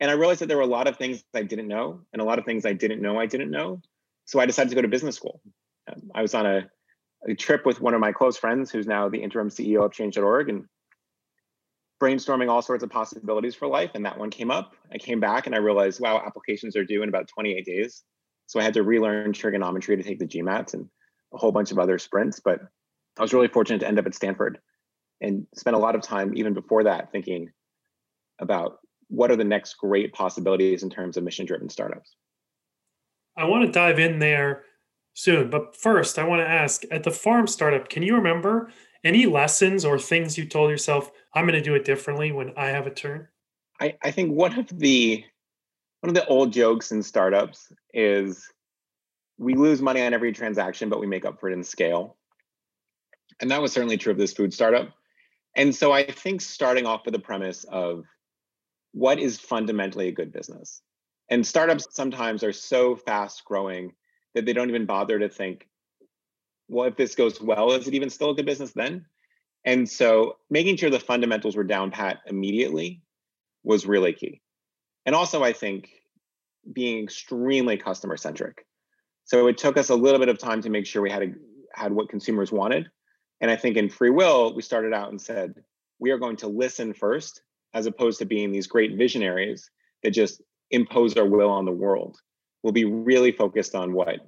and 0.00 0.10
I 0.10 0.14
realized 0.14 0.40
that 0.40 0.46
there 0.46 0.56
were 0.56 0.62
a 0.62 0.66
lot 0.66 0.86
of 0.86 0.96
things 0.96 1.22
I 1.34 1.42
didn't 1.42 1.68
know 1.68 2.00
and 2.12 2.20
a 2.20 2.24
lot 2.24 2.38
of 2.38 2.44
things 2.44 2.66
I 2.66 2.72
didn't 2.72 3.00
know 3.00 3.18
I 3.18 3.26
didn't 3.26 3.50
know. 3.50 3.80
So 4.26 4.40
I 4.40 4.46
decided 4.46 4.70
to 4.70 4.74
go 4.74 4.82
to 4.82 4.88
business 4.88 5.16
school. 5.16 5.40
Um, 5.88 6.10
I 6.14 6.22
was 6.22 6.34
on 6.34 6.46
a, 6.46 6.68
a, 7.28 7.34
trip 7.34 7.66
with 7.66 7.80
one 7.80 7.94
of 7.94 8.00
my 8.00 8.12
close 8.12 8.36
friends 8.36 8.70
who's 8.70 8.86
now 8.86 9.08
the 9.08 9.22
interim 9.22 9.50
CEO 9.50 9.84
of 9.84 9.92
change.org 9.92 10.48
and 10.48 10.64
brainstorming 12.02 12.50
all 12.50 12.62
sorts 12.62 12.82
of 12.82 12.90
possibilities 12.90 13.54
for 13.54 13.68
life. 13.68 13.90
And 13.94 14.04
that 14.06 14.18
one 14.18 14.30
came 14.30 14.50
up. 14.50 14.74
I 14.92 14.98
came 14.98 15.20
back 15.20 15.46
and 15.46 15.54
I 15.54 15.58
realized, 15.58 16.00
wow, 16.00 16.22
applications 16.24 16.76
are 16.76 16.84
due 16.84 17.02
in 17.02 17.08
about 17.08 17.28
28 17.28 17.64
days. 17.64 18.02
So 18.46 18.60
I 18.60 18.62
had 18.62 18.74
to 18.74 18.82
relearn 18.82 19.32
trigonometry 19.32 19.96
to 19.96 20.02
take 20.02 20.18
the 20.18 20.26
GMATs 20.26 20.74
and 20.74 20.88
a 21.32 21.38
whole 21.38 21.52
bunch 21.52 21.70
of 21.70 21.78
other 21.78 21.98
sprints. 21.98 22.40
But 22.40 22.60
I 23.18 23.22
was 23.22 23.32
really 23.32 23.48
fortunate 23.48 23.80
to 23.80 23.88
end 23.88 23.98
up 23.98 24.06
at 24.06 24.14
Stanford 24.14 24.58
and 25.20 25.46
spent 25.54 25.76
a 25.76 25.78
lot 25.78 25.94
of 25.94 26.02
time 26.02 26.36
even 26.36 26.52
before 26.52 26.84
that 26.84 27.12
thinking 27.12 27.50
about 28.38 28.78
what 29.14 29.30
are 29.30 29.36
the 29.36 29.44
next 29.44 29.74
great 29.74 30.12
possibilities 30.12 30.82
in 30.82 30.90
terms 30.90 31.16
of 31.16 31.24
mission 31.24 31.46
driven 31.46 31.68
startups? 31.68 32.16
I 33.36 33.44
want 33.44 33.64
to 33.64 33.72
dive 33.72 33.98
in 33.98 34.18
there 34.18 34.64
soon, 35.14 35.50
but 35.50 35.76
first, 35.76 36.18
I 36.18 36.24
want 36.24 36.40
to 36.40 36.48
ask 36.48 36.82
at 36.90 37.02
the 37.02 37.10
farm 37.10 37.46
startup, 37.46 37.88
can 37.88 38.02
you 38.02 38.16
remember 38.16 38.70
any 39.04 39.26
lessons 39.26 39.84
or 39.84 39.98
things 39.98 40.38
you 40.38 40.46
told 40.46 40.70
yourself, 40.70 41.10
I'm 41.34 41.44
going 41.44 41.58
to 41.58 41.62
do 41.62 41.74
it 41.74 41.84
differently 41.84 42.32
when 42.32 42.52
I 42.56 42.66
have 42.66 42.86
a 42.86 42.90
turn? 42.90 43.28
I, 43.80 43.96
I 44.02 44.10
think 44.10 44.32
one 44.32 44.58
of 44.58 44.68
the 44.78 45.24
one 46.00 46.08
of 46.10 46.14
the 46.14 46.26
old 46.26 46.52
jokes 46.52 46.92
in 46.92 47.02
startups 47.02 47.72
is 47.94 48.46
we 49.38 49.54
lose 49.54 49.80
money 49.80 50.02
on 50.02 50.12
every 50.12 50.32
transaction, 50.32 50.90
but 50.90 51.00
we 51.00 51.06
make 51.06 51.24
up 51.24 51.40
for 51.40 51.48
it 51.48 51.54
in 51.54 51.64
scale. 51.64 52.16
And 53.40 53.50
that 53.50 53.62
was 53.62 53.72
certainly 53.72 53.96
true 53.96 54.12
of 54.12 54.18
this 54.18 54.32
food 54.32 54.52
startup. 54.52 54.90
And 55.56 55.74
so 55.74 55.92
I 55.92 56.04
think 56.04 56.40
starting 56.40 56.84
off 56.84 57.04
with 57.04 57.14
the 57.14 57.20
premise 57.20 57.64
of 57.64 58.04
what 58.94 59.18
is 59.18 59.40
fundamentally 59.40 60.08
a 60.08 60.12
good 60.12 60.32
business. 60.32 60.80
And 61.28 61.44
startups 61.44 61.88
sometimes 61.90 62.44
are 62.44 62.52
so 62.52 62.94
fast 62.94 63.44
growing 63.44 63.92
that 64.34 64.46
they 64.46 64.52
don't 64.52 64.68
even 64.68 64.86
bother 64.86 65.18
to 65.18 65.28
think, 65.28 65.68
well, 66.68 66.86
if 66.86 66.96
this 66.96 67.16
goes 67.16 67.40
well, 67.40 67.72
is 67.72 67.88
it 67.88 67.94
even 67.94 68.08
still 68.08 68.30
a 68.30 68.34
good 68.34 68.46
business 68.46 68.72
then? 68.72 69.04
And 69.64 69.88
so 69.88 70.36
making 70.48 70.76
sure 70.76 70.90
the 70.90 71.00
fundamentals 71.00 71.56
were 71.56 71.64
down 71.64 71.90
pat 71.90 72.20
immediately 72.26 73.02
was 73.64 73.84
really 73.84 74.12
key. 74.12 74.40
And 75.06 75.14
also, 75.14 75.42
I 75.42 75.52
think 75.52 75.90
being 76.72 77.02
extremely 77.02 77.76
customer 77.76 78.16
centric. 78.16 78.64
So 79.24 79.48
it 79.48 79.58
took 79.58 79.76
us 79.76 79.90
a 79.90 79.94
little 79.94 80.20
bit 80.20 80.28
of 80.28 80.38
time 80.38 80.62
to 80.62 80.70
make 80.70 80.86
sure 80.86 81.02
we 81.02 81.10
had 81.10 81.22
a, 81.22 81.32
had 81.74 81.92
what 81.92 82.08
consumers 82.08 82.52
wanted. 82.52 82.88
And 83.40 83.50
I 83.50 83.56
think 83.56 83.76
in 83.76 83.88
free 83.88 84.10
will, 84.10 84.54
we 84.54 84.62
started 84.62 84.94
out 84.94 85.10
and 85.10 85.20
said, 85.20 85.54
we 85.98 86.10
are 86.12 86.18
going 86.18 86.36
to 86.36 86.48
listen 86.48 86.94
first 86.94 87.42
as 87.74 87.86
opposed 87.86 88.18
to 88.20 88.24
being 88.24 88.52
these 88.52 88.66
great 88.66 88.96
visionaries 88.96 89.70
that 90.02 90.12
just 90.12 90.40
impose 90.70 91.16
our 91.16 91.26
will 91.26 91.50
on 91.50 91.64
the 91.64 91.72
world. 91.72 92.16
We'll 92.62 92.72
be 92.72 92.84
really 92.84 93.32
focused 93.32 93.74
on 93.74 93.92
what 93.92 94.20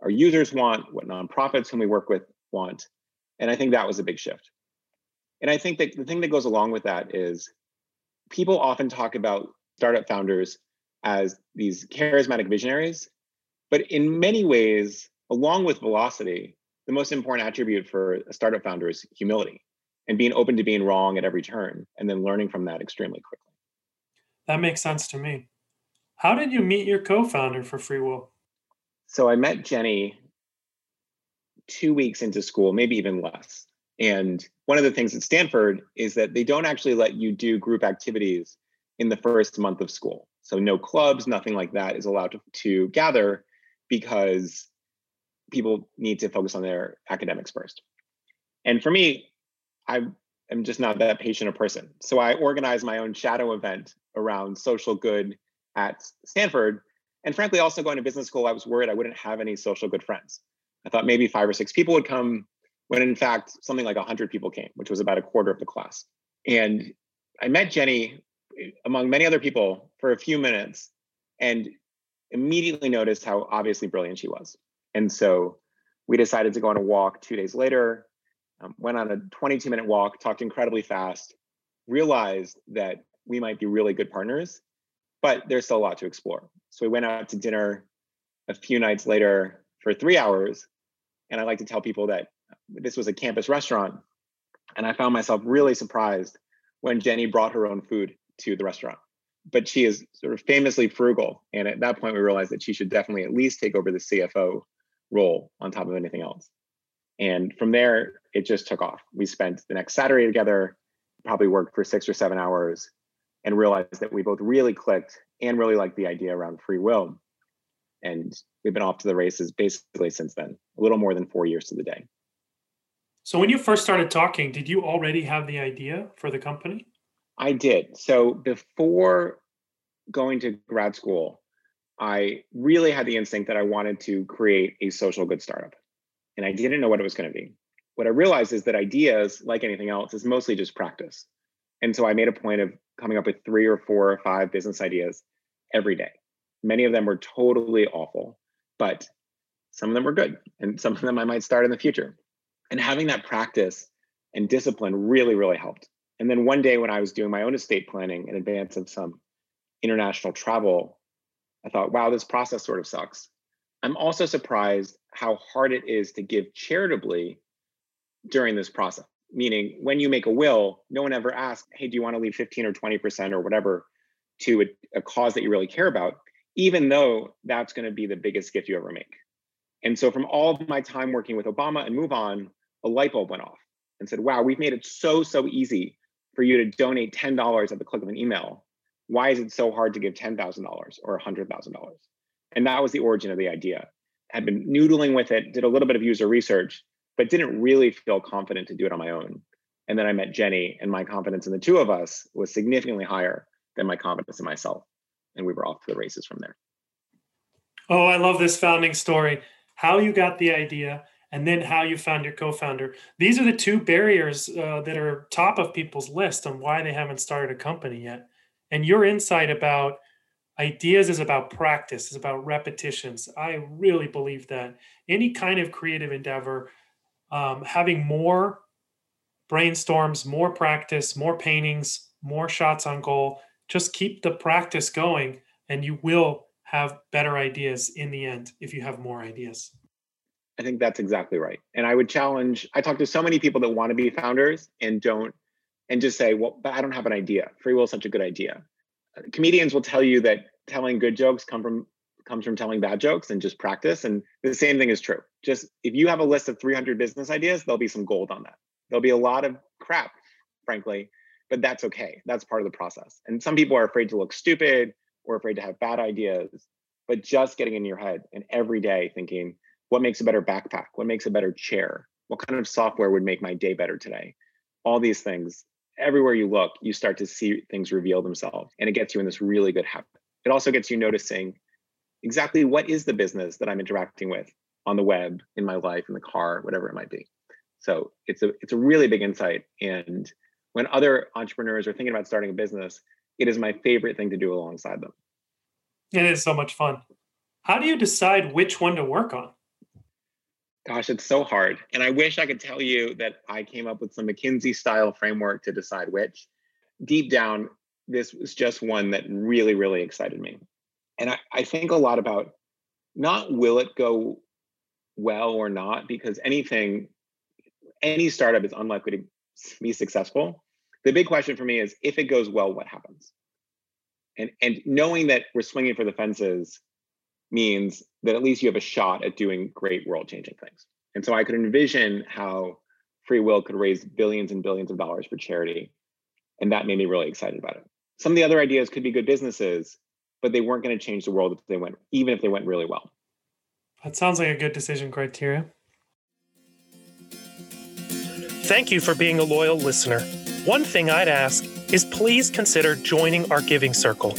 our 0.00 0.10
users 0.10 0.52
want, 0.52 0.92
what 0.94 1.06
nonprofits 1.06 1.68
whom 1.68 1.80
we 1.80 1.86
work 1.86 2.08
with 2.08 2.22
want. 2.52 2.88
And 3.38 3.50
I 3.50 3.56
think 3.56 3.72
that 3.72 3.86
was 3.86 3.98
a 3.98 4.04
big 4.04 4.18
shift. 4.18 4.50
And 5.42 5.50
I 5.50 5.58
think 5.58 5.78
that 5.78 5.96
the 5.96 6.04
thing 6.04 6.20
that 6.20 6.30
goes 6.30 6.44
along 6.44 6.70
with 6.70 6.84
that 6.84 7.14
is 7.14 7.52
people 8.30 8.58
often 8.58 8.88
talk 8.88 9.14
about 9.14 9.48
startup 9.76 10.08
founders 10.08 10.58
as 11.02 11.36
these 11.54 11.86
charismatic 11.86 12.48
visionaries. 12.48 13.10
But 13.70 13.82
in 13.90 14.18
many 14.18 14.44
ways, 14.44 15.10
along 15.30 15.64
with 15.64 15.80
velocity, 15.80 16.56
the 16.86 16.92
most 16.92 17.12
important 17.12 17.48
attribute 17.48 17.88
for 17.88 18.14
a 18.14 18.32
startup 18.32 18.62
founder 18.62 18.88
is 18.88 19.04
humility. 19.14 19.62
And 20.08 20.18
being 20.18 20.32
open 20.32 20.56
to 20.56 20.64
being 20.64 20.82
wrong 20.82 21.18
at 21.18 21.24
every 21.24 21.42
turn 21.42 21.86
and 21.98 22.08
then 22.08 22.22
learning 22.22 22.48
from 22.48 22.66
that 22.66 22.80
extremely 22.80 23.20
quickly. 23.20 23.52
That 24.46 24.60
makes 24.60 24.82
sense 24.82 25.08
to 25.08 25.18
me. 25.18 25.48
How 26.16 26.34
did 26.34 26.52
you 26.52 26.60
meet 26.60 26.86
your 26.86 27.00
co 27.00 27.24
founder 27.24 27.62
for 27.62 27.78
FreeWill? 27.78 28.28
So 29.06 29.28
I 29.28 29.36
met 29.36 29.64
Jenny 29.64 30.18
two 31.66 31.94
weeks 31.94 32.22
into 32.22 32.42
school, 32.42 32.72
maybe 32.72 32.96
even 32.96 33.22
less. 33.22 33.66
And 33.98 34.46
one 34.66 34.78
of 34.78 34.84
the 34.84 34.90
things 34.90 35.14
at 35.14 35.22
Stanford 35.22 35.82
is 35.96 36.14
that 36.14 36.34
they 36.34 36.44
don't 36.44 36.66
actually 36.66 36.94
let 36.94 37.14
you 37.14 37.32
do 37.32 37.58
group 37.58 37.84
activities 37.84 38.56
in 38.98 39.08
the 39.08 39.16
first 39.16 39.58
month 39.58 39.80
of 39.80 39.90
school. 39.90 40.28
So 40.42 40.58
no 40.58 40.78
clubs, 40.78 41.26
nothing 41.26 41.54
like 41.54 41.72
that 41.72 41.96
is 41.96 42.04
allowed 42.04 42.32
to, 42.32 42.40
to 42.62 42.88
gather 42.88 43.44
because 43.88 44.68
people 45.50 45.88
need 45.96 46.18
to 46.20 46.28
focus 46.28 46.54
on 46.54 46.62
their 46.62 46.98
academics 47.08 47.50
first. 47.50 47.82
And 48.64 48.82
for 48.82 48.90
me, 48.90 49.30
I 49.88 50.02
am 50.50 50.64
just 50.64 50.80
not 50.80 50.98
that 50.98 51.20
patient 51.20 51.48
a 51.48 51.52
person. 51.52 51.90
So 52.00 52.18
I 52.18 52.34
organized 52.34 52.84
my 52.84 52.98
own 52.98 53.14
shadow 53.14 53.52
event 53.52 53.94
around 54.16 54.56
social 54.56 54.94
good 54.94 55.36
at 55.76 56.02
Stanford. 56.24 56.80
And 57.24 57.34
frankly, 57.34 57.58
also 57.58 57.82
going 57.82 57.96
to 57.96 58.02
business 58.02 58.26
school, 58.26 58.46
I 58.46 58.52
was 58.52 58.66
worried 58.66 58.90
I 58.90 58.94
wouldn't 58.94 59.16
have 59.16 59.40
any 59.40 59.56
social 59.56 59.88
good 59.88 60.02
friends. 60.02 60.40
I 60.86 60.90
thought 60.90 61.06
maybe 61.06 61.26
five 61.26 61.48
or 61.48 61.52
six 61.52 61.72
people 61.72 61.94
would 61.94 62.04
come, 62.04 62.46
when 62.88 63.02
in 63.02 63.16
fact, 63.16 63.52
something 63.62 63.84
like 63.84 63.96
100 63.96 64.30
people 64.30 64.50
came, 64.50 64.68
which 64.74 64.90
was 64.90 65.00
about 65.00 65.18
a 65.18 65.22
quarter 65.22 65.50
of 65.50 65.58
the 65.58 65.64
class. 65.64 66.04
And 66.46 66.92
I 67.40 67.48
met 67.48 67.70
Jenny 67.70 68.22
eh, 68.60 68.70
among 68.84 69.08
many 69.08 69.24
other 69.24 69.40
people 69.40 69.90
for 69.98 70.12
a 70.12 70.18
few 70.18 70.38
minutes 70.38 70.90
and 71.40 71.68
immediately 72.30 72.88
noticed 72.88 73.24
how 73.24 73.48
obviously 73.50 73.88
brilliant 73.88 74.18
she 74.18 74.28
was. 74.28 74.56
And 74.94 75.10
so 75.10 75.58
we 76.06 76.16
decided 76.16 76.52
to 76.54 76.60
go 76.60 76.68
on 76.68 76.76
a 76.76 76.82
walk 76.82 77.22
two 77.22 77.36
days 77.36 77.54
later, 77.54 78.06
um, 78.64 78.74
went 78.78 78.96
on 78.96 79.10
a 79.10 79.16
22 79.16 79.70
minute 79.70 79.86
walk, 79.86 80.20
talked 80.20 80.42
incredibly 80.42 80.82
fast, 80.82 81.34
realized 81.86 82.58
that 82.68 83.04
we 83.26 83.40
might 83.40 83.58
be 83.58 83.66
really 83.66 83.94
good 83.94 84.10
partners, 84.10 84.60
but 85.22 85.42
there's 85.48 85.64
still 85.64 85.78
a 85.78 85.78
lot 85.78 85.98
to 85.98 86.06
explore. 86.06 86.48
So 86.70 86.84
we 86.84 86.90
went 86.90 87.04
out 87.04 87.28
to 87.30 87.36
dinner 87.36 87.84
a 88.48 88.54
few 88.54 88.78
nights 88.78 89.06
later 89.06 89.64
for 89.80 89.94
three 89.94 90.16
hours. 90.16 90.66
And 91.30 91.40
I 91.40 91.44
like 91.44 91.58
to 91.58 91.64
tell 91.64 91.80
people 91.80 92.08
that 92.08 92.28
this 92.68 92.96
was 92.96 93.06
a 93.06 93.12
campus 93.12 93.48
restaurant. 93.48 93.96
And 94.76 94.86
I 94.86 94.92
found 94.92 95.12
myself 95.12 95.40
really 95.44 95.74
surprised 95.74 96.38
when 96.80 97.00
Jenny 97.00 97.26
brought 97.26 97.52
her 97.52 97.66
own 97.66 97.80
food 97.82 98.14
to 98.38 98.56
the 98.56 98.64
restaurant. 98.64 98.98
But 99.50 99.68
she 99.68 99.84
is 99.84 100.04
sort 100.14 100.32
of 100.32 100.40
famously 100.42 100.88
frugal. 100.88 101.42
And 101.52 101.68
at 101.68 101.80
that 101.80 102.00
point, 102.00 102.14
we 102.14 102.20
realized 102.20 102.50
that 102.50 102.62
she 102.62 102.72
should 102.72 102.88
definitely 102.88 103.24
at 103.24 103.32
least 103.32 103.60
take 103.60 103.76
over 103.76 103.90
the 103.90 103.98
CFO 103.98 104.62
role 105.10 105.50
on 105.60 105.70
top 105.70 105.86
of 105.86 105.94
anything 105.94 106.22
else. 106.22 106.48
And 107.18 107.52
from 107.58 107.70
there, 107.72 108.14
it 108.32 108.44
just 108.44 108.66
took 108.66 108.82
off. 108.82 109.00
We 109.12 109.26
spent 109.26 109.62
the 109.68 109.74
next 109.74 109.94
Saturday 109.94 110.26
together, 110.26 110.76
probably 111.24 111.46
worked 111.46 111.74
for 111.74 111.84
six 111.84 112.08
or 112.08 112.14
seven 112.14 112.38
hours, 112.38 112.90
and 113.44 113.56
realized 113.56 114.00
that 114.00 114.12
we 114.12 114.22
both 114.22 114.40
really 114.40 114.72
clicked 114.72 115.18
and 115.40 115.58
really 115.58 115.76
liked 115.76 115.96
the 115.96 116.06
idea 116.06 116.36
around 116.36 116.60
free 116.60 116.78
will. 116.78 117.20
And 118.02 118.32
we've 118.64 118.74
been 118.74 118.82
off 118.82 118.98
to 118.98 119.08
the 119.08 119.16
races 119.16 119.52
basically 119.52 120.10
since 120.10 120.34
then, 120.34 120.56
a 120.78 120.82
little 120.82 120.98
more 120.98 121.14
than 121.14 121.26
four 121.26 121.46
years 121.46 121.66
to 121.66 121.74
the 121.74 121.82
day. 121.82 122.04
So, 123.22 123.38
when 123.38 123.48
you 123.48 123.56
first 123.56 123.84
started 123.84 124.10
talking, 124.10 124.52
did 124.52 124.68
you 124.68 124.82
already 124.82 125.22
have 125.22 125.46
the 125.46 125.58
idea 125.58 126.08
for 126.16 126.30
the 126.30 126.38
company? 126.38 126.86
I 127.38 127.52
did. 127.52 127.96
So, 127.96 128.34
before 128.34 129.38
going 130.10 130.40
to 130.40 130.58
grad 130.68 130.94
school, 130.94 131.40
I 131.98 132.42
really 132.52 132.90
had 132.90 133.06
the 133.06 133.16
instinct 133.16 133.48
that 133.48 133.56
I 133.56 133.62
wanted 133.62 134.00
to 134.00 134.26
create 134.26 134.76
a 134.82 134.90
social 134.90 135.24
good 135.24 135.40
startup. 135.40 135.74
And 136.36 136.44
I 136.44 136.52
didn't 136.52 136.80
know 136.80 136.88
what 136.88 137.00
it 137.00 137.04
was 137.04 137.14
going 137.14 137.30
to 137.30 137.34
be. 137.34 137.54
What 137.94 138.06
I 138.06 138.10
realized 138.10 138.52
is 138.52 138.64
that 138.64 138.74
ideas, 138.74 139.42
like 139.44 139.64
anything 139.64 139.88
else, 139.88 140.14
is 140.14 140.24
mostly 140.24 140.56
just 140.56 140.74
practice. 140.74 141.26
And 141.80 141.94
so 141.94 142.06
I 142.06 142.14
made 142.14 142.28
a 142.28 142.32
point 142.32 142.60
of 142.60 142.72
coming 143.00 143.18
up 143.18 143.26
with 143.26 143.44
three 143.44 143.66
or 143.66 143.76
four 143.76 144.10
or 144.10 144.18
five 144.18 144.50
business 144.50 144.80
ideas 144.80 145.22
every 145.72 145.94
day. 145.94 146.10
Many 146.62 146.84
of 146.84 146.92
them 146.92 147.06
were 147.06 147.18
totally 147.18 147.86
awful, 147.86 148.38
but 148.78 149.06
some 149.70 149.90
of 149.90 149.94
them 149.94 150.04
were 150.04 150.12
good. 150.12 150.38
And 150.60 150.80
some 150.80 150.94
of 150.94 151.00
them 151.00 151.18
I 151.18 151.24
might 151.24 151.42
start 151.42 151.64
in 151.64 151.70
the 151.70 151.78
future. 151.78 152.16
And 152.70 152.80
having 152.80 153.08
that 153.08 153.26
practice 153.26 153.86
and 154.34 154.48
discipline 154.48 155.08
really, 155.08 155.34
really 155.34 155.56
helped. 155.56 155.88
And 156.18 156.30
then 156.30 156.44
one 156.44 156.62
day 156.62 156.78
when 156.78 156.90
I 156.90 157.00
was 157.00 157.12
doing 157.12 157.30
my 157.30 157.42
own 157.42 157.54
estate 157.54 157.88
planning 157.88 158.28
in 158.28 158.36
advance 158.36 158.76
of 158.76 158.88
some 158.88 159.20
international 159.82 160.32
travel, 160.32 160.98
I 161.66 161.70
thought, 161.70 161.92
wow, 161.92 162.10
this 162.10 162.24
process 162.24 162.64
sort 162.64 162.78
of 162.78 162.86
sucks. 162.86 163.28
I'm 163.84 163.98
also 163.98 164.24
surprised 164.24 164.96
how 165.12 165.36
hard 165.52 165.70
it 165.70 165.86
is 165.86 166.12
to 166.12 166.22
give 166.22 166.54
charitably 166.54 167.38
during 168.26 168.56
this 168.56 168.70
process. 168.70 169.04
Meaning, 169.30 169.78
when 169.82 170.00
you 170.00 170.08
make 170.08 170.24
a 170.24 170.30
will, 170.30 170.82
no 170.88 171.02
one 171.02 171.12
ever 171.12 171.32
asks, 171.34 171.68
hey, 171.74 171.88
do 171.88 171.94
you 171.94 172.02
want 172.02 172.16
to 172.16 172.20
leave 172.20 172.34
15 172.34 172.64
or 172.64 172.72
20% 172.72 173.32
or 173.32 173.42
whatever 173.42 173.84
to 174.42 174.62
a, 174.62 174.98
a 174.98 175.02
cause 175.02 175.34
that 175.34 175.42
you 175.42 175.50
really 175.50 175.66
care 175.66 175.86
about, 175.86 176.14
even 176.56 176.88
though 176.88 177.34
that's 177.44 177.74
going 177.74 177.84
to 177.84 177.90
be 177.90 178.06
the 178.06 178.16
biggest 178.16 178.54
gift 178.54 178.68
you 178.68 178.76
ever 178.76 178.90
make. 178.90 179.12
And 179.82 179.98
so, 179.98 180.10
from 180.10 180.24
all 180.24 180.54
of 180.54 180.66
my 180.66 180.80
time 180.80 181.12
working 181.12 181.36
with 181.36 181.44
Obama 181.44 181.86
and 181.86 181.94
MoveOn, 181.94 182.48
a 182.84 182.88
light 182.88 183.12
bulb 183.12 183.28
went 183.28 183.42
off 183.42 183.58
and 184.00 184.08
said, 184.08 184.20
wow, 184.20 184.40
we've 184.40 184.58
made 184.58 184.72
it 184.72 184.86
so, 184.86 185.22
so 185.22 185.46
easy 185.46 185.98
for 186.34 186.42
you 186.42 186.56
to 186.56 186.70
donate 186.70 187.14
$10 187.14 187.70
at 187.70 187.78
the 187.78 187.84
click 187.84 188.02
of 188.02 188.08
an 188.08 188.16
email. 188.16 188.64
Why 189.08 189.28
is 189.28 189.40
it 189.40 189.52
so 189.52 189.70
hard 189.70 189.92
to 189.92 190.00
give 190.00 190.14
$10,000 190.14 190.98
or 191.02 191.20
$100,000? 191.20 191.74
And 192.54 192.66
that 192.66 192.82
was 192.82 192.92
the 192.92 193.00
origin 193.00 193.30
of 193.30 193.38
the 193.38 193.48
idea. 193.48 193.88
Had 194.30 194.44
been 194.44 194.66
noodling 194.66 195.14
with 195.14 195.30
it, 195.30 195.52
did 195.52 195.64
a 195.64 195.68
little 195.68 195.86
bit 195.86 195.96
of 195.96 196.02
user 196.02 196.26
research, 196.26 196.82
but 197.16 197.30
didn't 197.30 197.60
really 197.60 197.90
feel 197.90 198.20
confident 198.20 198.68
to 198.68 198.74
do 198.74 198.86
it 198.86 198.92
on 198.92 198.98
my 198.98 199.10
own. 199.10 199.40
And 199.86 199.98
then 199.98 200.06
I 200.06 200.12
met 200.12 200.32
Jenny, 200.32 200.78
and 200.80 200.90
my 200.90 201.04
confidence 201.04 201.46
in 201.46 201.52
the 201.52 201.58
two 201.58 201.78
of 201.78 201.90
us 201.90 202.26
was 202.34 202.52
significantly 202.52 203.04
higher 203.04 203.46
than 203.76 203.86
my 203.86 203.96
confidence 203.96 204.40
in 204.40 204.44
myself. 204.44 204.82
And 205.36 205.46
we 205.46 205.52
were 205.52 205.66
off 205.66 205.84
to 205.84 205.92
the 205.92 205.98
races 205.98 206.26
from 206.26 206.38
there. 206.40 206.56
Oh, 207.88 208.06
I 208.06 208.16
love 208.16 208.38
this 208.38 208.56
founding 208.58 208.94
story. 208.94 209.42
How 209.74 209.98
you 209.98 210.12
got 210.12 210.38
the 210.38 210.54
idea, 210.54 211.04
and 211.30 211.46
then 211.46 211.60
how 211.60 211.82
you 211.82 211.98
found 211.98 212.24
your 212.24 212.32
co-founder. 212.32 212.94
These 213.18 213.38
are 213.38 213.44
the 213.44 213.56
two 213.56 213.80
barriers 213.80 214.48
uh, 214.48 214.80
that 214.82 214.96
are 214.96 215.26
top 215.30 215.58
of 215.58 215.74
people's 215.74 216.08
list 216.08 216.46
on 216.46 216.60
why 216.60 216.82
they 216.82 216.92
haven't 216.92 217.20
started 217.20 217.54
a 217.54 217.58
company 217.58 218.02
yet. 218.02 218.28
And 218.70 218.86
your 218.86 219.04
insight 219.04 219.50
about 219.50 219.98
ideas 220.58 221.08
is 221.08 221.18
about 221.18 221.50
practice, 221.50 222.10
is 222.10 222.16
about 222.16 222.44
repetitions. 222.44 223.28
I 223.36 223.64
really 223.70 224.06
believe 224.06 224.46
that 224.48 224.76
any 225.08 225.30
kind 225.30 225.58
of 225.58 225.72
creative 225.72 226.12
endeavor, 226.12 226.70
um, 227.32 227.62
having 227.64 228.04
more 228.06 228.60
brainstorms, 229.50 230.24
more 230.24 230.50
practice, 230.50 231.16
more 231.16 231.36
paintings, 231.36 232.08
more 232.22 232.48
shots 232.48 232.86
on 232.86 233.00
goal, 233.00 233.40
just 233.68 233.92
keep 233.92 234.22
the 234.22 234.30
practice 234.30 234.90
going, 234.90 235.40
and 235.68 235.84
you 235.84 235.98
will 236.02 236.46
have 236.62 236.98
better 237.12 237.36
ideas 237.36 237.90
in 237.94 238.10
the 238.10 238.24
end 238.24 238.52
if 238.60 238.72
you 238.74 238.82
have 238.82 238.98
more 238.98 239.20
ideas. 239.20 239.70
I 240.58 240.62
think 240.62 240.78
that's 240.78 241.00
exactly 241.00 241.38
right. 241.38 241.60
And 241.74 241.86
I 241.86 241.94
would 241.94 242.08
challenge, 242.08 242.68
I 242.74 242.80
talk 242.80 242.98
to 242.98 243.06
so 243.06 243.22
many 243.22 243.38
people 243.38 243.60
that 243.62 243.70
want 243.70 243.90
to 243.90 243.94
be 243.94 244.10
founders 244.10 244.68
and 244.80 245.00
don't, 245.00 245.34
and 245.88 246.00
just 246.00 246.16
say, 246.16 246.34
well, 246.34 246.58
but 246.62 246.72
I 246.72 246.80
don't 246.80 246.92
have 246.92 247.06
an 247.06 247.12
idea. 247.12 247.50
Free 247.60 247.74
will 247.74 247.84
is 247.84 247.90
such 247.90 248.06
a 248.06 248.08
good 248.08 248.20
idea. 248.22 248.62
Comedians 249.32 249.74
will 249.74 249.82
tell 249.82 250.02
you 250.02 250.20
that 250.22 250.46
telling 250.66 250.98
good 250.98 251.16
jokes 251.16 251.44
come 251.44 251.62
from 251.62 251.86
comes 252.26 252.44
from 252.44 252.56
telling 252.56 252.80
bad 252.80 253.00
jokes 253.00 253.30
and 253.30 253.42
just 253.42 253.58
practice. 253.58 254.04
And 254.04 254.22
the 254.42 254.54
same 254.54 254.78
thing 254.78 254.88
is 254.88 255.00
true. 255.00 255.20
Just 255.44 255.66
if 255.82 255.94
you 255.94 256.08
have 256.08 256.20
a 256.20 256.24
list 256.24 256.48
of 256.48 256.58
300 256.58 256.96
business 256.98 257.30
ideas, 257.30 257.64
there'll 257.64 257.78
be 257.78 257.88
some 257.88 258.04
gold 258.04 258.30
on 258.30 258.44
that. 258.44 258.54
There'll 258.88 259.02
be 259.02 259.10
a 259.10 259.16
lot 259.16 259.44
of 259.44 259.56
crap, 259.80 260.12
frankly, 260.64 261.10
but 261.50 261.60
that's 261.60 261.84
okay. 261.84 262.22
That's 262.26 262.44
part 262.44 262.62
of 262.62 262.70
the 262.70 262.76
process. 262.76 263.20
And 263.26 263.42
some 263.42 263.56
people 263.56 263.76
are 263.76 263.84
afraid 263.84 264.08
to 264.10 264.16
look 264.16 264.32
stupid 264.32 264.94
or 265.24 265.36
afraid 265.36 265.54
to 265.54 265.62
have 265.62 265.78
bad 265.78 266.00
ideas, 266.00 266.66
but 267.08 267.22
just 267.22 267.58
getting 267.58 267.74
in 267.74 267.84
your 267.84 267.96
head 267.96 268.22
and 268.32 268.44
every 268.50 268.80
day 268.80 269.12
thinking, 269.14 269.56
what 269.90 270.02
makes 270.02 270.20
a 270.20 270.24
better 270.24 270.42
backpack? 270.42 270.86
What 270.94 271.06
makes 271.06 271.26
a 271.26 271.30
better 271.30 271.52
chair? 271.52 272.08
What 272.28 272.46
kind 272.46 272.58
of 272.58 272.66
software 272.66 273.10
would 273.10 273.22
make 273.22 273.42
my 273.42 273.54
day 273.54 273.74
better 273.74 273.98
today? 273.98 274.34
All 274.82 275.00
these 275.00 275.20
things, 275.20 275.64
everywhere 275.98 276.34
you 276.34 276.48
look, 276.48 276.72
you 276.80 276.92
start 276.92 277.18
to 277.18 277.26
see 277.26 277.62
things 277.70 277.92
reveal 277.92 278.22
themselves 278.22 278.72
and 278.78 278.88
it 278.88 278.92
gets 278.92 279.14
you 279.14 279.20
in 279.20 279.26
this 279.26 279.40
really 279.40 279.72
good 279.72 279.84
habit. 279.84 280.08
It 280.44 280.50
also 280.50 280.70
gets 280.70 280.90
you 280.90 280.96
noticing 280.96 281.54
exactly 282.22 282.64
what 282.64 282.88
is 282.90 283.04
the 283.04 283.12
business 283.12 283.58
that 283.58 283.68
I'm 283.68 283.80
interacting 283.80 284.28
with 284.28 284.52
on 284.86 284.96
the 284.96 285.02
web, 285.02 285.40
in 285.56 285.64
my 285.64 285.76
life, 285.76 286.04
in 286.08 286.14
the 286.14 286.20
car, 286.20 286.60
whatever 286.62 286.88
it 286.88 286.94
might 286.94 287.10
be. 287.10 287.26
So 287.80 288.12
it's 288.26 288.42
a 288.42 288.52
it's 288.60 288.72
a 288.72 288.76
really 288.76 289.08
big 289.08 289.22
insight. 289.22 289.64
And 289.80 290.30
when 290.72 290.86
other 290.88 291.28
entrepreneurs 291.34 291.86
are 291.86 291.92
thinking 291.92 292.14
about 292.14 292.26
starting 292.26 292.50
a 292.50 292.54
business, 292.54 293.00
it 293.38 293.48
is 293.48 293.58
my 293.58 293.72
favorite 293.72 294.16
thing 294.16 294.30
to 294.30 294.36
do 294.36 294.52
alongside 294.52 295.00
them. 295.00 295.12
It 296.12 296.24
is 296.24 296.42
so 296.42 296.54
much 296.54 296.74
fun. 296.74 297.02
How 297.62 297.78
do 297.78 297.86
you 297.86 297.96
decide 297.96 298.52
which 298.52 298.80
one 298.80 298.96
to 298.96 299.04
work 299.04 299.32
on? 299.32 299.50
Gosh, 300.86 301.08
it's 301.08 301.24
so 301.24 301.44
hard. 301.44 301.78
And 301.92 302.02
I 302.02 302.10
wish 302.10 302.38
I 302.38 302.46
could 302.46 302.60
tell 302.60 302.80
you 302.80 303.14
that 303.14 303.36
I 303.48 303.62
came 303.62 303.86
up 303.86 304.00
with 304.00 304.12
some 304.12 304.26
McKinsey 304.26 304.74
style 304.76 305.12
framework 305.12 305.62
to 305.64 305.72
decide 305.72 306.10
which. 306.10 306.46
Deep 307.04 307.30
down, 307.30 307.70
this 308.06 308.34
was 308.34 308.54
just 308.54 308.82
one 308.82 309.10
that 309.12 309.24
really, 309.28 309.74
really 309.74 310.02
excited 310.02 310.38
me. 310.38 310.58
And 311.18 311.30
I, 311.30 311.38
I 311.52 311.64
think 311.64 311.90
a 311.90 311.96
lot 311.96 312.18
about 312.18 312.52
not 313.16 313.52
will 313.52 313.78
it 313.78 313.94
go 313.96 314.40
well 315.16 315.50
or 315.50 315.68
not, 315.68 316.06
because 316.06 316.38
anything, 316.44 317.08
any 318.02 318.28
startup 318.28 318.64
is 318.64 318.74
unlikely 318.76 319.12
to 319.12 319.24
be 319.80 319.92
successful. 319.92 320.64
The 321.04 321.12
big 321.12 321.26
question 321.26 321.56
for 321.56 321.64
me 321.64 321.80
is 321.80 321.94
if 322.02 322.18
it 322.18 322.24
goes 322.24 322.48
well, 322.48 322.72
what 322.72 322.86
happens? 322.86 323.32
And 324.36 324.50
and 324.60 324.82
knowing 324.84 325.28
that 325.28 325.44
we're 325.54 325.62
swinging 325.62 325.94
for 325.94 326.04
the 326.04 326.12
fences 326.12 326.80
means 327.50 328.02
that 328.24 328.34
at 328.34 328.42
least 328.42 328.62
you 328.62 328.68
have 328.68 328.76
a 328.76 328.80
shot 328.80 329.24
at 329.24 329.36
doing 329.36 329.70
great 329.74 330.06
world 330.06 330.28
changing 330.28 330.56
things. 330.60 330.86
And 331.14 331.24
so 331.24 331.32
I 331.32 331.44
could 331.44 331.54
envision 331.54 332.24
how 332.26 332.78
free 333.24 333.40
will 333.40 333.62
could 333.62 333.76
raise 333.76 334.04
billions 334.04 334.50
and 334.50 334.62
billions 334.62 334.90
of 334.90 334.98
dollars 334.98 335.26
for 335.26 335.36
charity. 335.36 335.92
And 336.60 336.72
that 336.72 336.86
made 336.86 336.98
me 336.98 337.06
really 337.06 337.28
excited 337.28 337.58
about 337.58 337.76
it. 337.76 337.86
Some 338.18 338.32
of 338.32 338.36
the 338.36 338.44
other 338.44 338.60
ideas 338.60 338.88
could 338.88 339.02
be 339.02 339.10
good 339.10 339.26
businesses, 339.26 339.98
but 340.42 340.52
they 340.52 340.60
weren't 340.60 340.82
going 340.82 340.98
to 340.98 341.04
change 341.04 341.24
the 341.24 341.30
world 341.30 341.52
if 341.52 341.58
they 341.68 341.76
went, 341.76 341.96
even 342.12 342.34
if 342.34 342.40
they 342.40 342.48
went 342.48 342.66
really 342.66 342.86
well. 342.86 343.10
That 344.02 344.16
sounds 344.16 344.38
like 344.38 344.48
a 344.48 344.58
good 344.58 344.72
decision 344.72 345.10
criteria. 345.10 345.66
Thank 348.64 348.90
you 348.90 349.00
for 349.00 349.14
being 349.14 349.38
a 349.38 349.44
loyal 349.44 349.76
listener. 349.76 350.20
One 350.64 350.84
thing 350.84 351.10
I'd 351.10 351.28
ask 351.28 351.64
is 351.92 352.04
please 352.06 352.50
consider 352.50 352.96
joining 352.96 353.50
our 353.52 353.60
giving 353.60 353.92
circle. 353.92 354.34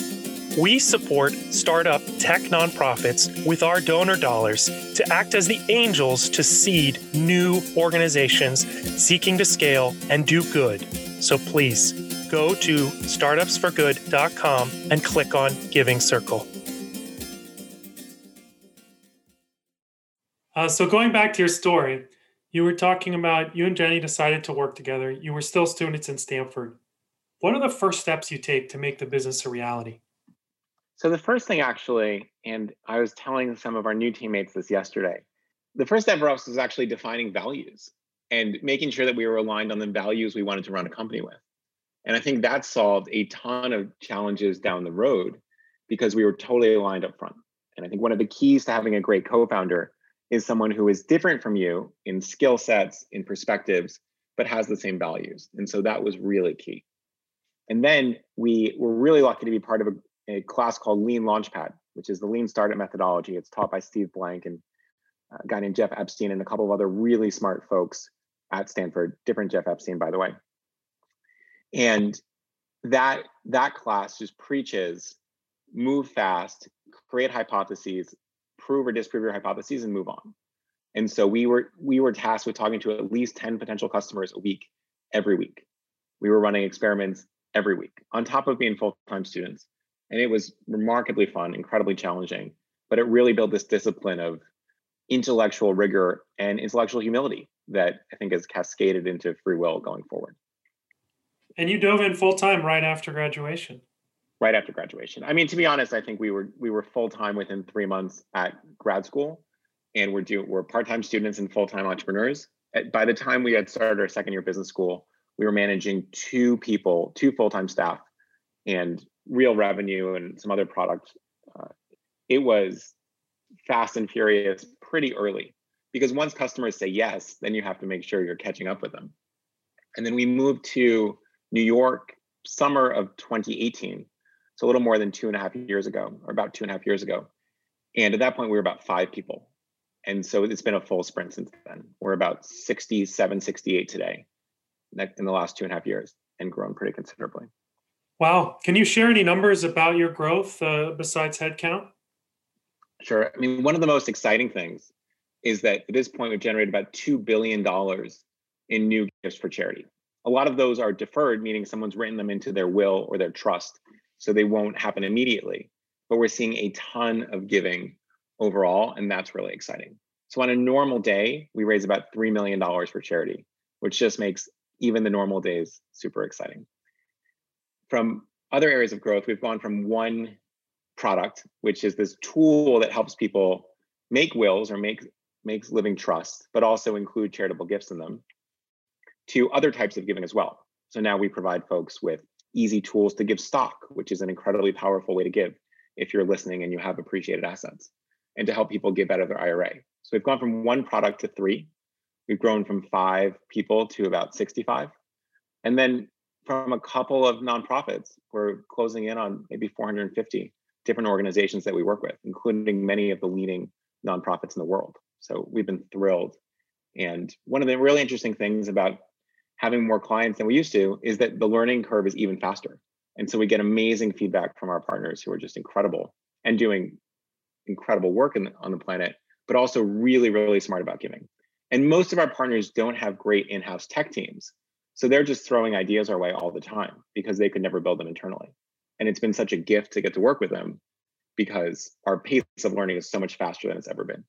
We 0.58 0.80
support 0.80 1.34
startup 1.34 2.02
tech 2.18 2.42
nonprofits 2.44 3.46
with 3.46 3.62
our 3.62 3.82
donor 3.82 4.16
dollars 4.16 4.68
to 4.96 5.06
act 5.12 5.36
as 5.36 5.48
the 5.48 5.60
angels 5.68 6.30
to 6.30 6.44
seed 6.44 7.00
new 7.14 7.62
organizations 7.76 8.66
seeking 8.98 9.38
to 9.38 9.44
scale 9.44 9.94
and 10.10 10.26
do 10.26 10.44
good. 10.54 10.82
So 11.22 11.38
please 11.38 11.92
go 12.30 12.56
to 12.56 12.88
startupsforgood.com 12.88 14.72
and 14.92 15.04
click 15.04 15.36
on 15.36 15.52
Giving 15.72 16.00
Circle. 16.00 16.48
Uh, 20.56 20.70
so, 20.70 20.88
going 20.88 21.12
back 21.12 21.34
to 21.34 21.40
your 21.40 21.50
story, 21.50 22.06
you 22.54 22.64
were 22.64 22.74
talking 22.74 23.14
about 23.14 23.58
you 23.58 23.66
and 23.66 23.76
Jenny 23.76 24.00
decided 24.00 24.46
to 24.46 24.54
work 24.54 24.76
together. 24.76 25.12
You 25.12 25.34
were 25.34 25.42
still 25.42 25.66
students 25.66 26.08
in 26.08 26.18
Stanford. 26.18 26.78
What 27.40 27.54
are 27.54 27.60
the 27.60 27.68
first 27.68 28.00
steps 28.00 28.32
you 28.32 28.38
take 28.38 28.70
to 28.70 28.78
make 28.78 28.98
the 28.98 29.06
business 29.06 29.46
a 29.46 29.50
reality? 29.50 30.00
So 30.98 31.10
the 31.10 31.18
first 31.18 31.48
thing 31.48 31.60
actually, 31.60 32.32
and 32.46 32.74
I 32.88 33.00
was 33.00 33.14
telling 33.14 33.56
some 33.56 33.75
of 33.75 33.86
our 33.86 33.94
new 33.94 34.12
teammates 34.12 34.54
this 34.54 34.72
yesterday, 34.72 35.18
the 35.75 35.86
first 35.86 36.06
step 36.06 36.20
for 36.20 36.30
us 36.30 36.48
was 36.48 36.58
actually 36.58 36.86
defining 36.86 37.34
values 37.34 37.92
and 38.32 38.58
making 38.64 38.92
sure 38.92 39.06
that 39.06 39.16
we 39.16 39.28
were 39.28 39.38
aligned 39.38 39.72
on 39.72 39.80
the 39.80 39.88
values 39.88 40.36
we 40.36 40.44
wanted 40.44 40.64
to 40.66 40.72
run 40.72 40.86
a 40.86 40.90
company 40.90 41.22
with. 41.22 41.36
And 42.06 42.16
I 42.16 42.20
think 42.20 42.42
that 42.42 42.66
solved 42.66 43.10
a 43.12 43.25
ton 43.25 43.74
of 43.74 43.92
challenges 44.00 44.60
down 44.60 44.84
the 44.84 44.92
road 44.92 45.36
because 45.90 46.16
we 46.16 46.24
were 46.24 46.34
totally 46.34 46.75
aligned 46.75 47.04
up 47.04 47.18
front. 47.20 47.36
And 47.75 47.86
I 47.86 47.90
think 47.90 48.02
one 48.02 48.12
of 48.12 48.20
the 48.20 48.28
keys 48.28 48.66
to 48.66 48.72
having 48.72 48.96
a 48.96 49.02
great 49.02 49.28
co-founder 49.28 49.92
is 50.32 50.46
someone 50.46 50.72
who 50.72 50.88
is 50.88 51.04
different 51.04 51.44
from 51.44 51.56
you 51.56 51.92
in 52.06 52.22
skill 52.22 52.58
sets, 52.58 53.06
in 53.12 53.24
perspectives, 53.24 54.00
but 54.38 54.48
has 54.48 54.68
the 54.68 54.78
same 54.78 54.98
values. 54.98 55.50
And 55.56 55.70
so 55.70 55.82
that 55.82 56.04
was 56.04 56.18
really 56.18 56.56
key. 56.56 56.84
And 57.70 57.84
then 57.84 58.18
we 58.38 58.75
were 58.80 58.94
really 58.94 59.22
lucky 59.22 59.46
to 59.46 59.52
be 59.52 59.60
part 59.60 59.82
of 59.82 59.88
a 59.88 59.92
a 60.27 60.41
class 60.41 60.77
called 60.77 61.03
Lean 61.03 61.24
Launchpad, 61.24 61.74
which 61.94 62.10
is 62.10 62.20
the 62.20 62.25
Lean 62.25 62.48
Startup 62.48 62.77
methodology. 62.77 63.36
It's 63.38 63.50
taught 63.50 63.72
by 63.72 63.79
Steve 63.79 64.12
Blank 64.12 64.46
and 64.46 64.60
a 65.32 65.48
guy 65.48 65.60
named 65.60 65.75
Jeff 65.75 65.91
Epstein 65.96 66.32
and 66.32 66.41
a 66.41 66.46
couple 66.46 66.65
of 66.65 66.72
other 66.72 66.88
really 66.88 67.32
smart 67.32 67.67
folks 67.70 68.10
at 68.51 68.70
Stanford, 68.70 69.17
different 69.25 69.51
Jeff 69.51 69.67
Epstein, 69.67 69.98
by 69.98 70.12
the 70.12 70.20
way. 70.20 70.29
And 71.74 72.20
that 72.84 73.24
that 73.46 73.74
class 73.74 74.17
just 74.17 74.38
preaches 74.38 75.15
move 75.74 76.10
fast, 76.10 76.70
create 77.10 77.32
hypotheses, 77.32 78.13
prove 78.58 78.88
or 78.88 78.91
disprove 78.91 79.24
your 79.24 79.34
hypotheses, 79.34 79.84
and 79.84 79.91
move 79.91 80.08
on. 80.08 80.34
And 80.94 81.10
so 81.10 81.27
we 81.27 81.46
were 81.46 81.72
we 81.82 82.00
were 82.00 82.13
tasked 82.13 82.48
with 82.48 82.55
talking 82.55 82.79
to 82.82 82.91
at 82.91 83.12
least 83.12 83.36
10 83.36 83.60
potential 83.60 83.89
customers 83.89 84.32
a 84.36 84.39
week, 84.39 84.65
every 85.13 85.36
week. 85.36 85.65
We 86.21 86.30
were 86.30 86.39
running 86.39 86.63
experiments 86.63 87.26
every 87.54 87.76
week 87.76 87.93
on 88.12 88.23
top 88.23 88.47
of 88.47 88.60
being 88.60 88.76
full-time 88.76 89.26
students 89.26 89.65
and 90.10 90.20
it 90.20 90.28
was 90.28 90.54
remarkably 90.68 91.26
fun, 91.26 91.56
incredibly 91.56 91.96
challenging. 91.96 92.52
But 92.89 93.00
it 93.00 93.04
really 93.04 93.34
built 93.34 93.52
this 93.52 93.63
discipline 93.63 94.20
of 94.20 94.39
intellectual 95.10 95.74
rigor 95.74 96.24
and 96.38 96.60
intellectual 96.60 97.02
humility 97.02 97.50
that 97.70 97.96
I 98.13 98.15
think 98.18 98.32
has 98.32 98.46
cascaded 98.46 99.08
into 99.08 99.36
free 99.44 99.58
will 99.58 99.80
going 99.80 100.04
forward. 100.04 100.36
And 101.58 101.70
you 101.70 101.80
dove 101.80 102.02
in 102.02 102.13
full 102.15 102.34
time 102.34 102.65
right 102.65 102.84
after 102.84 103.12
graduation. 103.12 103.82
Right 104.41 104.54
after 104.54 104.74
graduation. 104.74 105.24
I 105.24 105.34
mean, 105.34 105.48
to 105.48 105.56
be 105.56 105.65
honest, 105.65 105.94
I 105.94 106.02
think 106.02 106.20
we 106.20 106.30
were 106.30 106.50
we 106.60 106.70
were 106.70 106.84
full 106.84 107.10
time 107.10 107.36
within 107.36 107.63
three 107.63 107.86
months 107.86 108.24
at 108.34 108.56
grad 108.78 109.06
school, 109.06 109.41
and 109.96 110.12
we're 110.12 110.22
doing 110.22 110.48
we're 110.50 110.63
part 110.63 110.88
time 110.88 111.02
students 111.02 111.39
and 111.39 111.52
full 111.52 111.68
time 111.68 111.88
entrepreneurs. 111.88 112.48
Uh, 112.76 112.82
by 112.91 113.06
the 113.06 113.13
time 113.13 113.44
we 113.44 113.54
had 113.54 113.70
started 113.70 114.00
our 114.00 114.10
second 114.10 114.34
year 114.34 114.41
business 114.41 114.68
school, 114.68 115.08
we 115.38 115.46
were 115.46 115.54
managing 115.54 116.06
two 116.12 116.58
people, 116.58 117.13
two 117.15 117.32
full 117.32 117.50
time 117.50 117.70
staff, 117.70 118.00
and 118.65 119.04
real 119.28 119.56
revenue 119.56 120.15
and 120.15 120.39
some 120.39 120.51
other 120.51 120.65
products, 120.65 121.12
uh, 121.58 121.67
it 122.30 122.39
was 122.39 122.93
fast 123.67 123.97
and 123.97 124.10
furious 124.10 124.65
pretty 124.82 125.15
early 125.15 125.56
because 125.93 126.12
once 126.12 126.34
customers 126.34 126.75
say 126.75 126.88
yes, 126.88 127.38
then 127.41 127.56
you 127.56 127.62
have 127.62 127.80
to 127.80 127.86
make 127.86 128.04
sure 128.04 128.23
you're 128.23 128.36
catching 128.36 128.67
up 128.67 128.82
with 128.82 128.91
them. 128.91 129.12
And 129.95 130.06
then 130.06 130.15
we 130.15 130.25
moved 130.25 130.65
to 130.65 131.17
New 131.51 131.62
York 131.62 132.13
summer 132.45 132.89
of 132.89 133.15
2018. 133.17 134.06
So 134.56 134.65
a 134.65 134.67
little 134.67 134.82
more 134.82 134.97
than 134.97 135.12
two 135.12 135.28
and 135.28 135.36
a 135.36 135.39
half 135.39 135.56
years 135.56 135.88
ago, 135.88 136.19
or 136.23 136.32
about 136.32 136.54
two 136.54 136.63
and 136.63 136.71
a 136.71 136.73
half 136.73 136.86
years 136.86 137.04
ago. 137.04 137.28
And 137.95 138.13
at 138.13 138.19
that 138.19 138.36
point, 138.36 138.49
we 138.49 138.58
were 138.58 138.62
about 138.62 138.86
five 138.86 139.12
people. 139.12 139.49
And 140.06 140.25
so 140.25 140.43
it's 140.43 140.62
been 140.62 140.75
a 140.75 140.82
full 140.82 141.04
sprint 141.04 141.34
since 141.34 141.49
then. 141.65 141.84
We're 141.99 142.13
about 142.13 142.45
67, 142.45 143.41
68 143.41 143.88
today 143.88 144.25
in 144.97 145.25
the 145.25 145.32
last 145.32 145.58
two 145.58 145.65
and 145.65 145.71
a 145.71 145.75
half 145.75 145.88
years 145.88 146.13
and 146.39 146.51
grown 146.51 146.73
pretty 146.73 146.93
considerably. 146.93 147.47
Wow. 148.19 148.58
Can 148.63 148.75
you 148.75 148.86
share 148.86 149.10
any 149.10 149.23
numbers 149.23 149.63
about 149.63 149.97
your 149.97 150.10
growth 150.10 150.62
uh, 150.62 150.91
besides 150.91 151.38
headcount? 151.38 151.88
Sure. 153.01 153.32
I 153.36 153.38
mean, 153.38 153.62
one 153.62 153.75
of 153.75 153.82
the 153.82 153.88
most 153.88 154.08
exciting 154.08 154.49
things 154.49 154.93
is 155.43 155.62
that 155.62 155.84
at 155.88 155.93
this 155.93 156.08
point, 156.08 156.32
we've 156.32 156.39
generated 156.39 156.69
about 156.69 156.93
$2 156.93 157.23
billion 157.23 157.65
in 158.69 158.88
new 158.88 159.08
gifts 159.23 159.36
for 159.36 159.49
charity. 159.49 159.86
A 160.25 160.30
lot 160.30 160.47
of 160.47 160.58
those 160.58 160.80
are 160.80 160.91
deferred, 160.93 161.43
meaning 161.43 161.65
someone's 161.65 161.95
written 161.95 162.17
them 162.17 162.30
into 162.30 162.51
their 162.51 162.67
will 162.67 163.06
or 163.10 163.17
their 163.17 163.32
trust, 163.32 163.80
so 164.17 164.32
they 164.32 164.43
won't 164.45 164.80
happen 164.80 165.04
immediately. 165.04 165.69
But 166.10 166.17
we're 166.17 166.30
seeing 166.30 166.56
a 166.56 166.69
ton 166.69 167.28
of 167.32 167.47
giving 167.47 167.95
overall, 168.39 168.93
and 168.93 169.12
that's 169.12 169.36
really 169.36 169.54
exciting. 169.54 169.97
So 170.30 170.41
on 170.41 170.49
a 170.49 170.56
normal 170.56 170.99
day, 170.99 171.49
we 171.54 171.63
raise 171.63 171.84
about 171.84 172.13
$3 172.15 172.32
million 172.32 172.60
for 172.88 173.01
charity, 173.01 173.45
which 173.82 173.99
just 173.99 174.19
makes 174.19 174.49
even 174.80 175.04
the 175.04 175.10
normal 175.10 175.41
days 175.41 175.82
super 175.91 176.23
exciting 176.23 176.65
from 177.89 178.28
other 178.52 178.69
areas 178.69 178.93
of 178.93 179.02
growth, 179.02 179.28
we've 179.28 179.41
gone 179.41 179.60
from 179.60 179.88
one 179.88 180.38
product, 180.98 181.43
which 181.62 181.84
is 181.84 181.95
this 181.95 182.15
tool 182.21 182.80
that 182.80 182.91
helps 182.91 183.15
people 183.15 183.67
make 184.10 184.34
wills 184.36 184.71
or 184.71 184.78
make 184.78 185.06
makes 185.43 185.71
living 185.71 185.95
trust, 185.95 186.48
but 186.54 186.63
also 186.63 186.95
include 186.95 187.32
charitable 187.32 187.65
gifts 187.65 187.91
in 187.91 188.00
them, 188.00 188.24
to 189.28 189.50
other 189.52 189.71
types 189.71 189.95
of 189.98 190.08
giving 190.08 190.24
as 190.24 190.34
well. 190.34 190.60
So 190.89 191.00
now 191.00 191.17
we 191.17 191.30
provide 191.30 191.67
folks 191.67 192.02
with 192.02 192.21
easy 192.56 192.82
tools 192.82 193.13
to 193.15 193.24
give 193.24 193.39
stock, 193.39 193.76
which 193.89 194.12
is 194.12 194.21
an 194.21 194.30
incredibly 194.30 194.71
powerful 194.71 195.13
way 195.13 195.24
to 195.24 195.30
give 195.30 195.54
if 195.98 196.13
you're 196.13 196.26
listening 196.26 196.63
and 196.63 196.71
you 196.71 196.80
have 196.80 196.98
appreciated 196.98 197.45
assets, 197.45 197.89
and 198.38 198.48
to 198.48 198.54
help 198.54 198.69
people 198.69 198.91
give 198.91 199.12
out 199.12 199.19
of 199.19 199.28
their 199.28 199.39
IRA. 199.39 199.71
So 200.04 200.10
we've 200.13 200.24
gone 200.24 200.39
from 200.39 200.63
one 200.63 200.84
product 200.84 201.21
to 201.21 201.28
three. 201.28 201.67
We've 202.28 202.39
grown 202.39 202.65
from 202.65 202.84
five 202.84 203.38
people 203.50 203.88
to 203.89 204.06
about 204.06 204.36
65. 204.36 204.89
And 205.63 205.78
then 205.78 206.08
from 206.45 206.73
a 206.73 206.79
couple 206.79 207.27
of 207.27 207.38
nonprofits. 207.38 208.12
We're 208.31 208.58
closing 208.71 209.05
in 209.05 209.17
on 209.17 209.45
maybe 209.49 209.67
450 209.67 210.53
different 210.86 211.10
organizations 211.10 211.63
that 211.63 211.73
we 211.73 211.84
work 211.84 212.03
with, 212.03 212.15
including 212.23 212.86
many 212.86 213.12
of 213.12 213.19
the 213.19 213.27
leading 213.27 213.69
nonprofits 214.05 214.55
in 214.55 214.60
the 214.60 214.65
world. 214.65 214.95
So 215.19 215.47
we've 215.51 215.65
been 215.65 215.84
thrilled. 215.91 216.36
And 216.95 217.36
one 217.45 217.62
of 217.62 217.67
the 217.67 217.77
really 217.77 218.01
interesting 218.01 218.36
things 218.36 218.67
about 218.67 218.99
having 219.58 219.86
more 219.86 219.99
clients 219.99 220.38
than 220.38 220.47
we 220.47 220.55
used 220.55 220.71
to 220.73 220.99
is 221.01 221.17
that 221.17 221.39
the 221.39 221.47
learning 221.47 221.84
curve 221.84 222.08
is 222.08 222.15
even 222.15 222.39
faster. 222.39 222.77
And 223.17 223.29
so 223.29 223.38
we 223.38 223.47
get 223.47 223.60
amazing 223.60 224.13
feedback 224.13 224.60
from 224.60 224.69
our 224.69 224.81
partners 224.81 225.21
who 225.21 225.31
are 225.31 225.38
just 225.38 225.58
incredible 225.58 226.13
and 226.43 226.60
doing 226.60 226.97
incredible 227.65 228.12
work 228.12 228.36
the, 228.36 228.51
on 228.60 228.71
the 228.71 228.77
planet, 228.77 229.15
but 229.47 229.55
also 229.55 229.81
really, 229.81 230.29
really 230.29 230.60
smart 230.60 230.81
about 230.81 230.99
giving. 230.99 231.27
And 231.71 231.89
most 231.89 232.13
of 232.13 232.19
our 232.19 232.29
partners 232.29 232.71
don't 232.71 232.95
have 232.95 233.17
great 233.17 233.47
in 233.47 233.62
house 233.62 233.88
tech 233.88 234.12
teams. 234.12 234.51
So 234.95 235.10
they're 235.10 235.23
just 235.23 235.45
throwing 235.45 235.75
ideas 235.75 236.10
our 236.10 236.17
way 236.17 236.31
all 236.31 236.51
the 236.51 236.62
time 236.62 237.03
because 237.13 237.38
they 237.38 237.49
could 237.49 237.62
never 237.62 237.79
build 237.79 237.99
them 237.99 238.08
internally. 238.08 238.53
And 238.99 239.10
it's 239.10 239.19
been 239.19 239.34
such 239.34 239.51
a 239.51 239.58
gift 239.58 239.93
to 239.93 240.01
get 240.01 240.13
to 240.13 240.21
work 240.21 240.39
with 240.39 240.49
them 240.49 240.79
because 241.36 241.91
our 242.08 242.17
pace 242.17 242.43
of 242.63 242.71
learning 242.71 242.97
is 242.97 243.10
so 243.10 243.19
much 243.19 243.38
faster 243.38 243.67
than 243.67 243.77
it's 243.77 243.89
ever 243.89 244.05
been. 244.05 244.23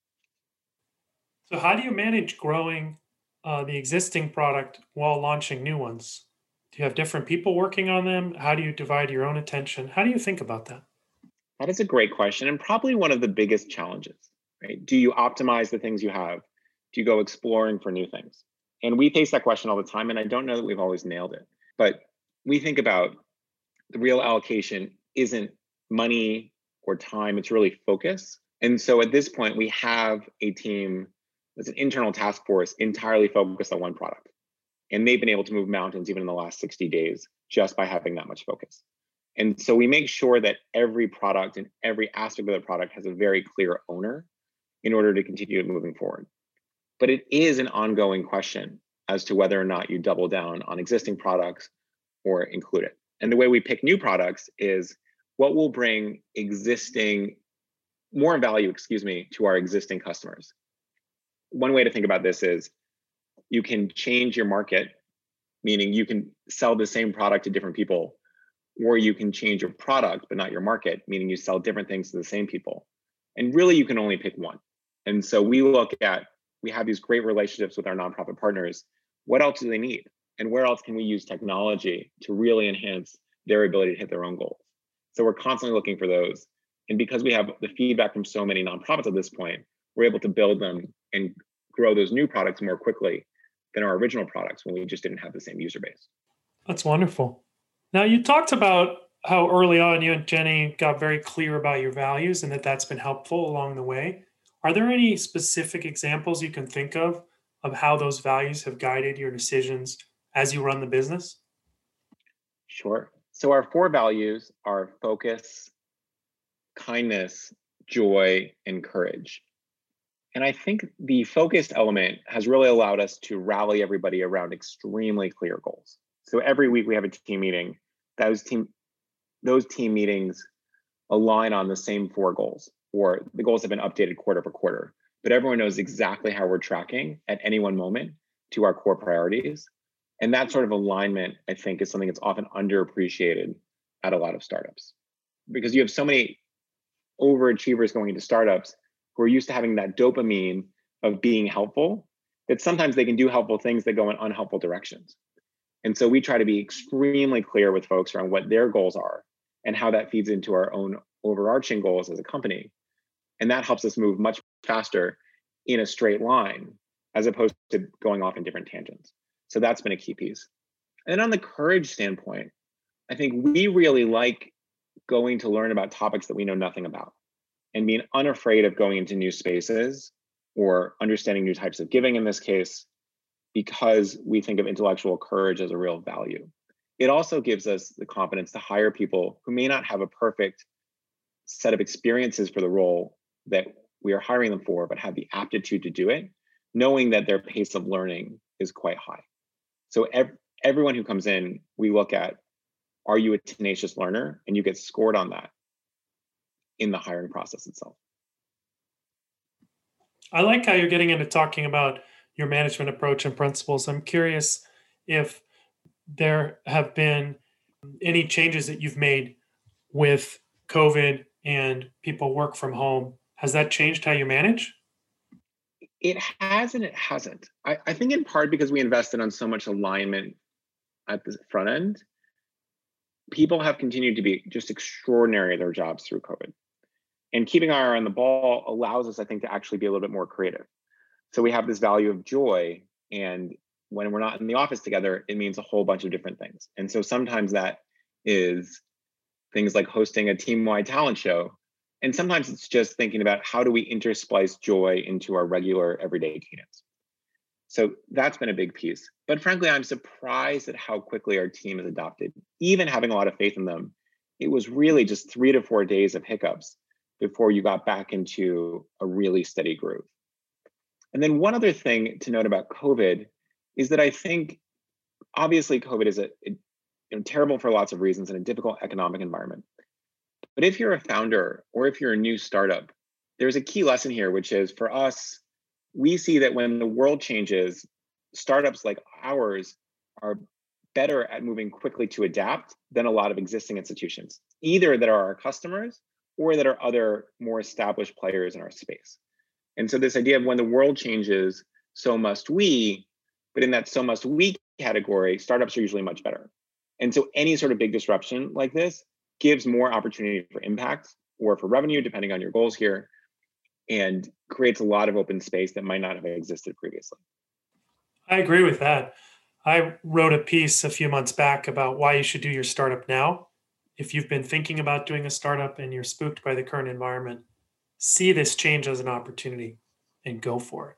So, 1.46 1.60
how 1.60 1.76
do 1.76 1.82
you 1.82 1.92
manage 1.92 2.36
growing 2.36 2.98
uh, 3.44 3.62
the 3.62 3.76
existing 3.76 4.30
product 4.30 4.80
while 4.94 5.20
launching 5.20 5.62
new 5.62 5.78
ones? 5.78 6.26
Do 6.72 6.78
you 6.78 6.84
have 6.84 6.96
different 6.96 7.26
people 7.26 7.54
working 7.54 7.88
on 7.88 8.04
them? 8.04 8.34
How 8.34 8.56
do 8.56 8.62
you 8.62 8.72
divide 8.72 9.10
your 9.10 9.24
own 9.24 9.36
attention? 9.36 9.86
How 9.86 10.02
do 10.02 10.10
you 10.10 10.18
think 10.18 10.40
about 10.40 10.64
that? 10.66 10.82
That 11.60 11.68
is 11.68 11.78
a 11.78 11.84
great 11.84 12.10
question 12.10 12.48
and 12.48 12.58
probably 12.58 12.96
one 12.96 13.12
of 13.12 13.20
the 13.20 13.28
biggest 13.28 13.70
challenges, 13.70 14.16
right? 14.62 14.84
Do 14.84 14.96
you 14.96 15.12
optimize 15.12 15.70
the 15.70 15.78
things 15.78 16.02
you 16.02 16.10
have? 16.10 16.40
Do 16.92 17.00
you 17.00 17.06
go 17.06 17.20
exploring 17.20 17.78
for 17.78 17.92
new 17.92 18.08
things? 18.08 18.42
And 18.82 18.98
we 18.98 19.10
face 19.10 19.30
that 19.30 19.42
question 19.42 19.70
all 19.70 19.76
the 19.76 19.82
time. 19.82 20.10
And 20.10 20.18
I 20.18 20.24
don't 20.24 20.46
know 20.46 20.56
that 20.56 20.64
we've 20.64 20.78
always 20.78 21.04
nailed 21.04 21.32
it. 21.32 21.46
But 21.78 22.00
we 22.44 22.58
think 22.58 22.78
about 22.78 23.16
the 23.90 23.98
real 23.98 24.20
allocation 24.20 24.92
isn't 25.14 25.50
money 25.90 26.52
or 26.82 26.96
time, 26.96 27.38
it's 27.38 27.50
really 27.50 27.80
focus. 27.86 28.38
And 28.62 28.80
so 28.80 29.02
at 29.02 29.12
this 29.12 29.28
point, 29.28 29.56
we 29.56 29.68
have 29.70 30.20
a 30.40 30.52
team 30.52 31.08
that's 31.56 31.68
an 31.68 31.74
internal 31.76 32.12
task 32.12 32.44
force 32.46 32.74
entirely 32.78 33.28
focused 33.28 33.72
on 33.72 33.80
one 33.80 33.94
product. 33.94 34.28
And 34.92 35.06
they've 35.06 35.20
been 35.20 35.28
able 35.28 35.44
to 35.44 35.54
move 35.54 35.68
mountains 35.68 36.08
even 36.10 36.20
in 36.20 36.26
the 36.26 36.32
last 36.32 36.60
60 36.60 36.88
days 36.88 37.28
just 37.50 37.76
by 37.76 37.86
having 37.86 38.14
that 38.16 38.28
much 38.28 38.44
focus. 38.44 38.82
And 39.36 39.60
so 39.60 39.74
we 39.74 39.86
make 39.86 40.08
sure 40.08 40.40
that 40.40 40.56
every 40.74 41.08
product 41.08 41.56
and 41.56 41.68
every 41.82 42.12
aspect 42.14 42.48
of 42.48 42.54
the 42.54 42.64
product 42.64 42.94
has 42.94 43.06
a 43.06 43.12
very 43.12 43.42
clear 43.42 43.80
owner 43.88 44.24
in 44.82 44.94
order 44.94 45.12
to 45.12 45.22
continue 45.22 45.62
moving 45.64 45.94
forward. 45.94 46.26
But 46.98 47.10
it 47.10 47.24
is 47.30 47.58
an 47.58 47.68
ongoing 47.68 48.24
question 48.24 48.80
as 49.08 49.24
to 49.24 49.34
whether 49.34 49.60
or 49.60 49.64
not 49.64 49.90
you 49.90 49.98
double 49.98 50.28
down 50.28 50.62
on 50.62 50.78
existing 50.78 51.16
products 51.16 51.68
or 52.24 52.44
include 52.44 52.84
it. 52.84 52.98
And 53.20 53.30
the 53.30 53.36
way 53.36 53.48
we 53.48 53.60
pick 53.60 53.84
new 53.84 53.98
products 53.98 54.50
is 54.58 54.96
what 55.36 55.54
will 55.54 55.68
bring 55.68 56.22
existing 56.34 57.36
more 58.12 58.38
value, 58.38 58.70
excuse 58.70 59.04
me, 59.04 59.28
to 59.34 59.44
our 59.44 59.56
existing 59.56 60.00
customers. 60.00 60.52
One 61.50 61.72
way 61.72 61.84
to 61.84 61.90
think 61.90 62.04
about 62.04 62.22
this 62.22 62.42
is 62.42 62.70
you 63.50 63.62
can 63.62 63.90
change 63.94 64.36
your 64.36 64.46
market, 64.46 64.88
meaning 65.62 65.92
you 65.92 66.06
can 66.06 66.30
sell 66.48 66.74
the 66.74 66.86
same 66.86 67.12
product 67.12 67.44
to 67.44 67.50
different 67.50 67.76
people, 67.76 68.16
or 68.84 68.98
you 68.98 69.14
can 69.14 69.32
change 69.32 69.62
your 69.62 69.70
product 69.70 70.26
but 70.28 70.38
not 70.38 70.52
your 70.52 70.60
market, 70.60 71.02
meaning 71.06 71.28
you 71.28 71.36
sell 71.36 71.58
different 71.58 71.88
things 71.88 72.10
to 72.10 72.16
the 72.16 72.24
same 72.24 72.46
people. 72.46 72.86
And 73.36 73.54
really, 73.54 73.76
you 73.76 73.84
can 73.84 73.98
only 73.98 74.16
pick 74.16 74.34
one. 74.36 74.58
And 75.04 75.24
so 75.24 75.42
we 75.42 75.62
look 75.62 75.92
at 76.00 76.26
we 76.66 76.72
have 76.72 76.84
these 76.84 76.98
great 76.98 77.24
relationships 77.24 77.76
with 77.76 77.86
our 77.86 77.94
nonprofit 77.94 78.40
partners. 78.40 78.84
What 79.26 79.40
else 79.40 79.60
do 79.60 79.70
they 79.70 79.78
need? 79.78 80.02
And 80.40 80.50
where 80.50 80.64
else 80.64 80.82
can 80.82 80.96
we 80.96 81.04
use 81.04 81.24
technology 81.24 82.10
to 82.22 82.32
really 82.32 82.68
enhance 82.68 83.16
their 83.46 83.62
ability 83.62 83.92
to 83.92 83.98
hit 83.98 84.10
their 84.10 84.24
own 84.24 84.36
goals? 84.36 84.58
So 85.12 85.22
we're 85.22 85.32
constantly 85.32 85.76
looking 85.76 85.96
for 85.96 86.08
those. 86.08 86.44
And 86.88 86.98
because 86.98 87.22
we 87.22 87.32
have 87.32 87.52
the 87.60 87.68
feedback 87.68 88.12
from 88.12 88.24
so 88.24 88.44
many 88.44 88.64
nonprofits 88.64 89.06
at 89.06 89.14
this 89.14 89.30
point, 89.30 89.60
we're 89.94 90.06
able 90.06 90.18
to 90.18 90.28
build 90.28 90.60
them 90.60 90.92
and 91.12 91.30
grow 91.72 91.94
those 91.94 92.10
new 92.10 92.26
products 92.26 92.60
more 92.60 92.76
quickly 92.76 93.24
than 93.74 93.84
our 93.84 93.94
original 93.94 94.26
products 94.26 94.66
when 94.66 94.74
we 94.74 94.84
just 94.86 95.04
didn't 95.04 95.18
have 95.18 95.32
the 95.32 95.40
same 95.40 95.60
user 95.60 95.78
base. 95.78 96.08
That's 96.66 96.84
wonderful. 96.84 97.44
Now, 97.92 98.02
you 98.02 98.24
talked 98.24 98.50
about 98.50 98.96
how 99.24 99.48
early 99.50 99.78
on 99.78 100.02
you 100.02 100.12
and 100.12 100.26
Jenny 100.26 100.74
got 100.78 100.98
very 100.98 101.20
clear 101.20 101.54
about 101.54 101.80
your 101.80 101.92
values 101.92 102.42
and 102.42 102.50
that 102.50 102.64
that's 102.64 102.84
been 102.84 102.98
helpful 102.98 103.48
along 103.48 103.76
the 103.76 103.84
way. 103.84 104.24
Are 104.66 104.72
there 104.72 104.90
any 104.90 105.16
specific 105.16 105.84
examples 105.84 106.42
you 106.42 106.50
can 106.50 106.66
think 106.66 106.96
of 106.96 107.22
of 107.62 107.72
how 107.72 107.96
those 107.96 108.18
values 108.18 108.64
have 108.64 108.80
guided 108.80 109.16
your 109.16 109.30
decisions 109.30 109.96
as 110.34 110.52
you 110.52 110.60
run 110.60 110.80
the 110.80 110.88
business? 110.88 111.38
Sure. 112.66 113.12
So, 113.30 113.52
our 113.52 113.62
four 113.62 113.88
values 113.88 114.50
are 114.64 114.90
focus, 115.00 115.70
kindness, 116.74 117.54
joy, 117.86 118.50
and 118.66 118.82
courage. 118.82 119.40
And 120.34 120.42
I 120.42 120.50
think 120.50 120.84
the 120.98 121.22
focused 121.22 121.72
element 121.76 122.18
has 122.26 122.48
really 122.48 122.68
allowed 122.68 122.98
us 122.98 123.18
to 123.18 123.38
rally 123.38 123.84
everybody 123.84 124.24
around 124.24 124.52
extremely 124.52 125.30
clear 125.30 125.60
goals. 125.62 125.96
So 126.24 126.40
every 126.40 126.68
week 126.68 126.88
we 126.88 126.96
have 126.96 127.04
a 127.04 127.08
team 127.08 127.38
meeting. 127.38 127.78
Those 128.18 128.42
team 128.42 128.68
those 129.44 129.64
team 129.64 129.94
meetings 129.94 130.44
align 131.08 131.52
on 131.52 131.68
the 131.68 131.76
same 131.76 132.08
four 132.08 132.32
goals, 132.32 132.68
or 132.96 133.26
the 133.34 133.42
goals 133.42 133.62
have 133.62 133.68
been 133.68 133.78
updated 133.78 134.16
quarter 134.16 134.42
for 134.42 134.50
quarter. 134.50 134.94
But 135.22 135.32
everyone 135.32 135.58
knows 135.58 135.78
exactly 135.78 136.32
how 136.32 136.46
we're 136.46 136.58
tracking 136.58 137.20
at 137.28 137.40
any 137.44 137.58
one 137.58 137.76
moment 137.76 138.12
to 138.52 138.64
our 138.64 138.72
core 138.72 138.96
priorities. 138.96 139.68
And 140.22 140.32
that 140.32 140.50
sort 140.50 140.64
of 140.64 140.70
alignment, 140.70 141.34
I 141.48 141.54
think, 141.54 141.82
is 141.82 141.90
something 141.90 142.08
that's 142.08 142.20
often 142.22 142.46
underappreciated 142.56 143.54
at 144.02 144.12
a 144.12 144.18
lot 144.18 144.34
of 144.34 144.42
startups 144.42 144.94
because 145.50 145.74
you 145.74 145.80
have 145.80 145.90
so 145.90 146.04
many 146.04 146.38
overachievers 147.20 147.92
going 147.92 148.08
into 148.08 148.20
startups 148.20 148.74
who 149.14 149.22
are 149.22 149.28
used 149.28 149.48
to 149.48 149.52
having 149.52 149.76
that 149.76 149.96
dopamine 149.96 150.64
of 151.02 151.20
being 151.20 151.46
helpful 151.46 152.06
that 152.48 152.60
sometimes 152.60 152.94
they 152.94 153.04
can 153.04 153.16
do 153.16 153.28
helpful 153.28 153.58
things 153.58 153.84
that 153.84 153.94
go 153.94 154.10
in 154.10 154.16
unhelpful 154.20 154.58
directions. 154.58 155.16
And 155.84 155.96
so 155.96 156.08
we 156.08 156.20
try 156.20 156.38
to 156.38 156.44
be 156.44 156.60
extremely 156.60 157.42
clear 157.42 157.72
with 157.72 157.86
folks 157.86 158.14
around 158.14 158.30
what 158.30 158.48
their 158.48 158.68
goals 158.68 158.96
are 158.96 159.22
and 159.64 159.76
how 159.76 159.90
that 159.90 160.10
feeds 160.10 160.28
into 160.28 160.52
our 160.52 160.72
own 160.72 160.96
overarching 161.24 161.80
goals 161.80 162.10
as 162.10 162.18
a 162.18 162.24
company. 162.24 162.70
And 163.40 163.50
that 163.50 163.64
helps 163.64 163.84
us 163.84 163.96
move 163.96 164.18
much 164.18 164.40
faster 164.66 165.18
in 165.66 165.80
a 165.80 165.86
straight 165.86 166.20
line 166.20 166.72
as 167.14 167.26
opposed 167.26 167.54
to 167.70 167.86
going 168.02 168.22
off 168.22 168.36
in 168.36 168.44
different 168.44 168.68
tangents. 168.68 169.12
So 169.48 169.60
that's 169.60 169.80
been 169.80 169.92
a 169.92 169.96
key 169.96 170.14
piece. 170.14 170.48
And 171.06 171.12
then 171.12 171.20
on 171.20 171.30
the 171.30 171.38
courage 171.38 171.90
standpoint, 171.90 172.50
I 173.10 173.14
think 173.14 173.44
we 173.44 173.68
really 173.68 174.04
like 174.04 174.52
going 175.08 175.38
to 175.40 175.48
learn 175.48 175.70
about 175.70 175.90
topics 175.90 176.26
that 176.26 176.34
we 176.34 176.44
know 176.44 176.54
nothing 176.54 176.86
about 176.86 177.12
and 177.74 177.86
being 177.86 178.02
unafraid 178.14 178.64
of 178.64 178.76
going 178.76 178.98
into 178.98 179.14
new 179.14 179.30
spaces 179.30 180.12
or 180.56 180.94
understanding 181.00 181.44
new 181.44 181.54
types 181.54 181.80
of 181.80 181.90
giving 181.90 182.16
in 182.16 182.24
this 182.24 182.40
case 182.40 182.86
because 183.54 184.18
we 184.24 184.40
think 184.40 184.58
of 184.58 184.66
intellectual 184.66 185.16
courage 185.16 185.60
as 185.60 185.70
a 185.70 185.76
real 185.76 186.00
value. 186.00 186.48
It 186.98 187.10
also 187.10 187.40
gives 187.40 187.66
us 187.66 187.90
the 187.96 188.06
confidence 188.06 188.52
to 188.52 188.58
hire 188.58 188.90
people 188.90 189.40
who 189.44 189.52
may 189.52 189.68
not 189.68 189.84
have 189.84 190.00
a 190.00 190.06
perfect 190.06 190.64
set 191.44 191.74
of 191.74 191.80
experiences 191.80 192.50
for 192.50 192.60
the 192.60 192.68
role 192.68 193.16
that 193.48 193.66
we 194.02 194.12
are 194.12 194.20
hiring 194.20 194.50
them 194.50 194.62
for, 194.64 194.86
but 194.86 194.98
have 194.98 195.14
the 195.14 195.28
aptitude 195.32 195.82
to 195.84 195.90
do 195.90 196.10
it, 196.10 196.30
knowing 196.74 197.10
that 197.10 197.26
their 197.26 197.40
pace 197.40 197.74
of 197.74 197.86
learning 197.86 198.40
is 198.60 198.72
quite 198.72 198.98
high. 198.98 199.22
So 199.90 200.04
ev- 200.04 200.36
everyone 200.62 200.94
who 200.94 201.04
comes 201.04 201.26
in, 201.26 201.60
we 201.76 201.90
look 201.90 202.12
at 202.12 202.36
are 203.06 203.18
you 203.18 203.34
a 203.34 203.38
tenacious 203.38 203.96
learner? 203.96 204.42
And 204.46 204.56
you 204.56 204.62
get 204.62 204.76
scored 204.76 205.16
on 205.16 205.30
that 205.30 205.50
in 206.78 206.90
the 206.90 206.98
hiring 206.98 207.30
process 207.30 207.66
itself. 207.66 207.96
I 210.32 210.42
like 210.42 210.66
how 210.66 210.72
you're 210.72 210.88
getting 210.88 211.10
into 211.10 211.24
talking 211.24 211.64
about 211.64 212.00
your 212.36 212.48
management 212.48 212.90
approach 212.90 213.24
and 213.24 213.36
principles. 213.36 213.88
I'm 213.88 214.02
curious 214.02 214.66
if 215.06 215.40
there 216.08 216.58
have 216.66 216.94
been 216.94 217.36
any 218.02 218.26
changes 218.26 218.66
that 218.66 218.82
you've 218.82 218.96
made 218.96 219.36
with 219.92 220.38
COVID 220.68 221.24
and 221.44 221.88
people 222.02 222.34
work 222.34 222.56
from 222.56 222.72
home. 222.72 223.14
Has 223.36 223.52
that 223.52 223.70
changed 223.70 224.04
how 224.04 224.12
you 224.12 224.26
manage? 224.26 224.74
It 226.00 226.18
has 226.40 226.74
and 226.74 226.84
it 226.84 226.94
hasn't. 226.94 227.48
I, 227.64 227.78
I 227.86 227.92
think 227.92 228.12
in 228.12 228.24
part 228.24 228.50
because 228.50 228.72
we 228.72 228.80
invested 228.80 229.20
on 229.20 229.30
so 229.30 229.46
much 229.46 229.66
alignment 229.66 230.36
at 231.08 231.24
the 231.24 231.36
front 231.48 231.68
end, 231.68 232.02
people 233.30 233.62
have 233.62 233.78
continued 233.78 234.16
to 234.16 234.22
be 234.22 234.44
just 234.48 234.70
extraordinary 234.70 235.54
at 235.54 235.58
their 235.58 235.72
jobs 235.72 236.04
through 236.04 236.20
COVID. 236.20 236.52
And 237.32 237.46
keeping 237.46 237.70
our 237.70 237.94
eye 237.94 237.98
on 237.98 238.04
the 238.04 238.10
ball 238.10 238.64
allows 238.66 239.08
us, 239.08 239.18
I 239.18 239.24
think, 239.24 239.42
to 239.42 239.52
actually 239.52 239.78
be 239.78 239.86
a 239.86 239.90
little 239.90 240.06
bit 240.06 240.12
more 240.12 240.26
creative. 240.26 240.66
So 241.32 241.42
we 241.42 241.50
have 241.50 241.66
this 241.66 241.78
value 241.78 242.10
of 242.10 242.24
joy. 242.24 242.82
And 243.12 243.54
when 243.90 244.10
we're 244.10 244.20
not 244.20 244.40
in 244.40 244.46
the 244.46 244.54
office 244.54 244.80
together, 244.80 245.24
it 245.28 245.36
means 245.36 245.58
a 245.58 245.62
whole 245.62 245.84
bunch 245.84 246.04
of 246.04 246.10
different 246.10 246.38
things. 246.38 246.68
And 246.76 246.90
so 246.90 247.02
sometimes 247.02 247.52
that 247.52 247.78
is 248.24 248.80
things 249.52 249.74
like 249.74 249.86
hosting 249.86 250.28
a 250.28 250.36
team 250.36 250.64
wide 250.64 250.86
talent 250.86 251.18
show. 251.18 251.56
And 252.02 252.14
sometimes 252.14 252.48
it's 252.48 252.68
just 252.68 252.96
thinking 252.96 253.20
about 253.20 253.40
how 253.44 253.64
do 253.64 253.70
we 253.70 253.88
intersplice 253.88 254.60
joy 254.60 255.02
into 255.06 255.34
our 255.34 255.46
regular 255.46 255.98
everyday 256.00 256.38
cadence. 256.38 256.82
So 257.68 257.92
that's 258.10 258.36
been 258.36 258.48
a 258.48 258.54
big 258.54 258.74
piece. 258.74 259.10
But 259.26 259.40
frankly, 259.40 259.68
I'm 259.68 259.82
surprised 259.82 260.68
at 260.68 260.76
how 260.76 261.00
quickly 261.00 261.38
our 261.38 261.48
team 261.48 261.78
has 261.78 261.86
adopted. 261.86 262.32
Even 262.60 262.86
having 262.86 263.10
a 263.10 263.14
lot 263.14 263.28
of 263.28 263.36
faith 263.36 263.56
in 263.56 263.64
them, 263.64 263.92
it 264.38 264.50
was 264.50 264.68
really 264.68 265.04
just 265.04 265.30
three 265.30 265.52
to 265.52 265.62
four 265.62 265.84
days 265.84 266.14
of 266.14 266.24
hiccups 266.24 266.76
before 267.18 267.50
you 267.50 267.62
got 267.62 267.86
back 267.86 268.12
into 268.12 268.86
a 269.00 269.06
really 269.06 269.42
steady 269.42 269.74
groove. 269.74 270.04
And 271.14 271.22
then 271.22 271.38
one 271.38 271.54
other 271.54 271.72
thing 271.72 272.18
to 272.20 272.30
note 272.30 272.46
about 272.46 272.68
COVID 272.68 273.26
is 273.76 273.88
that 273.88 274.00
I 274.00 274.10
think 274.10 274.58
obviously 275.34 275.80
COVID 275.80 276.06
is 276.06 276.18
a, 276.18 276.24
a 276.24 276.50
you 277.10 277.18
know, 277.18 277.22
terrible 277.22 277.58
for 277.58 277.70
lots 277.70 277.92
of 277.92 278.00
reasons 278.00 278.30
and 278.30 278.38
a 278.38 278.44
difficult 278.44 278.78
economic 278.82 279.22
environment. 279.22 279.64
But 280.56 280.64
if 280.64 280.80
you're 280.80 280.94
a 280.94 281.00
founder 281.00 281.62
or 281.72 281.86
if 281.86 282.00
you're 282.00 282.14
a 282.14 282.16
new 282.16 282.38
startup, 282.38 282.90
there's 283.38 283.56
a 283.56 283.60
key 283.60 283.84
lesson 283.84 284.10
here, 284.10 284.30
which 284.30 284.50
is 284.50 284.72
for 284.72 284.92
us, 284.92 285.40
we 285.94 286.16
see 286.16 286.38
that 286.40 286.54
when 286.54 286.78
the 286.78 286.86
world 286.86 287.20
changes, 287.20 287.86
startups 288.34 288.84
like 288.84 288.98
ours 289.22 289.76
are 290.22 290.40
better 290.94 291.24
at 291.24 291.44
moving 291.44 291.70
quickly 291.70 292.06
to 292.06 292.24
adapt 292.24 292.74
than 292.90 293.04
a 293.04 293.10
lot 293.10 293.30
of 293.30 293.36
existing 293.36 293.76
institutions, 293.76 294.40
either 294.62 294.96
that 294.96 295.10
are 295.10 295.24
our 295.26 295.34
customers 295.34 296.00
or 296.38 296.56
that 296.56 296.66
are 296.66 296.82
other 296.82 297.26
more 297.38 297.60
established 297.60 298.16
players 298.16 298.54
in 298.54 298.62
our 298.62 298.70
space. 298.70 299.18
And 299.76 299.90
so, 299.90 299.98
this 299.98 300.16
idea 300.16 300.38
of 300.38 300.44
when 300.44 300.56
the 300.56 300.64
world 300.64 300.96
changes, 300.96 301.62
so 301.92 302.16
must 302.16 302.48
we, 302.48 303.06
but 303.54 303.62
in 303.62 303.70
that 303.72 303.88
so 303.88 304.02
must 304.02 304.24
we 304.24 304.56
category, 304.78 305.38
startups 305.38 305.76
are 305.76 305.82
usually 305.82 306.02
much 306.02 306.22
better. 306.22 306.48
And 306.98 307.12
so, 307.12 307.28
any 307.34 307.56
sort 307.56 307.72
of 307.72 307.78
big 307.78 307.92
disruption 307.92 308.52
like 308.54 308.72
this 308.72 309.04
gives 309.40 309.66
more 309.66 309.92
opportunity 309.92 310.46
for 310.52 310.62
impact 310.62 311.14
or 311.38 311.56
for 311.56 311.66
revenue, 311.66 312.00
depending 312.00 312.32
on 312.32 312.40
your 312.40 312.50
goals 312.50 312.74
here, 312.74 313.08
and 313.88 314.30
creates 314.50 314.80
a 314.80 314.84
lot 314.84 315.08
of 315.08 315.16
open 315.16 315.40
space 315.40 315.72
that 315.72 315.84
might 315.84 316.00
not 316.00 316.16
have 316.16 316.24
existed 316.24 316.76
previously. 316.76 317.18
I 318.28 318.38
agree 318.38 318.62
with 318.62 318.80
that. 318.80 319.14
I 319.64 319.94
wrote 320.04 320.32
a 320.32 320.38
piece 320.38 320.84
a 320.84 320.90
few 320.90 321.08
months 321.08 321.32
back 321.32 321.68
about 321.68 321.98
why 321.98 322.14
you 322.14 322.22
should 322.22 322.40
do 322.40 322.48
your 322.48 322.64
startup 322.64 323.08
now. 323.08 323.48
If 323.98 324.14
you've 324.14 324.28
been 324.28 324.42
thinking 324.42 324.78
about 324.78 325.06
doing 325.06 325.26
a 325.26 325.30
startup 325.30 325.78
and 325.78 325.92
you're 325.92 326.04
spooked 326.04 326.44
by 326.44 326.54
the 326.54 326.62
current 326.62 326.88
environment, 326.88 327.40
see 327.98 328.32
this 328.32 328.54
change 328.54 328.86
as 328.88 329.00
an 329.00 329.08
opportunity 329.08 329.78
and 330.24 330.40
go 330.40 330.58
for 330.58 330.90
it. 330.90 330.96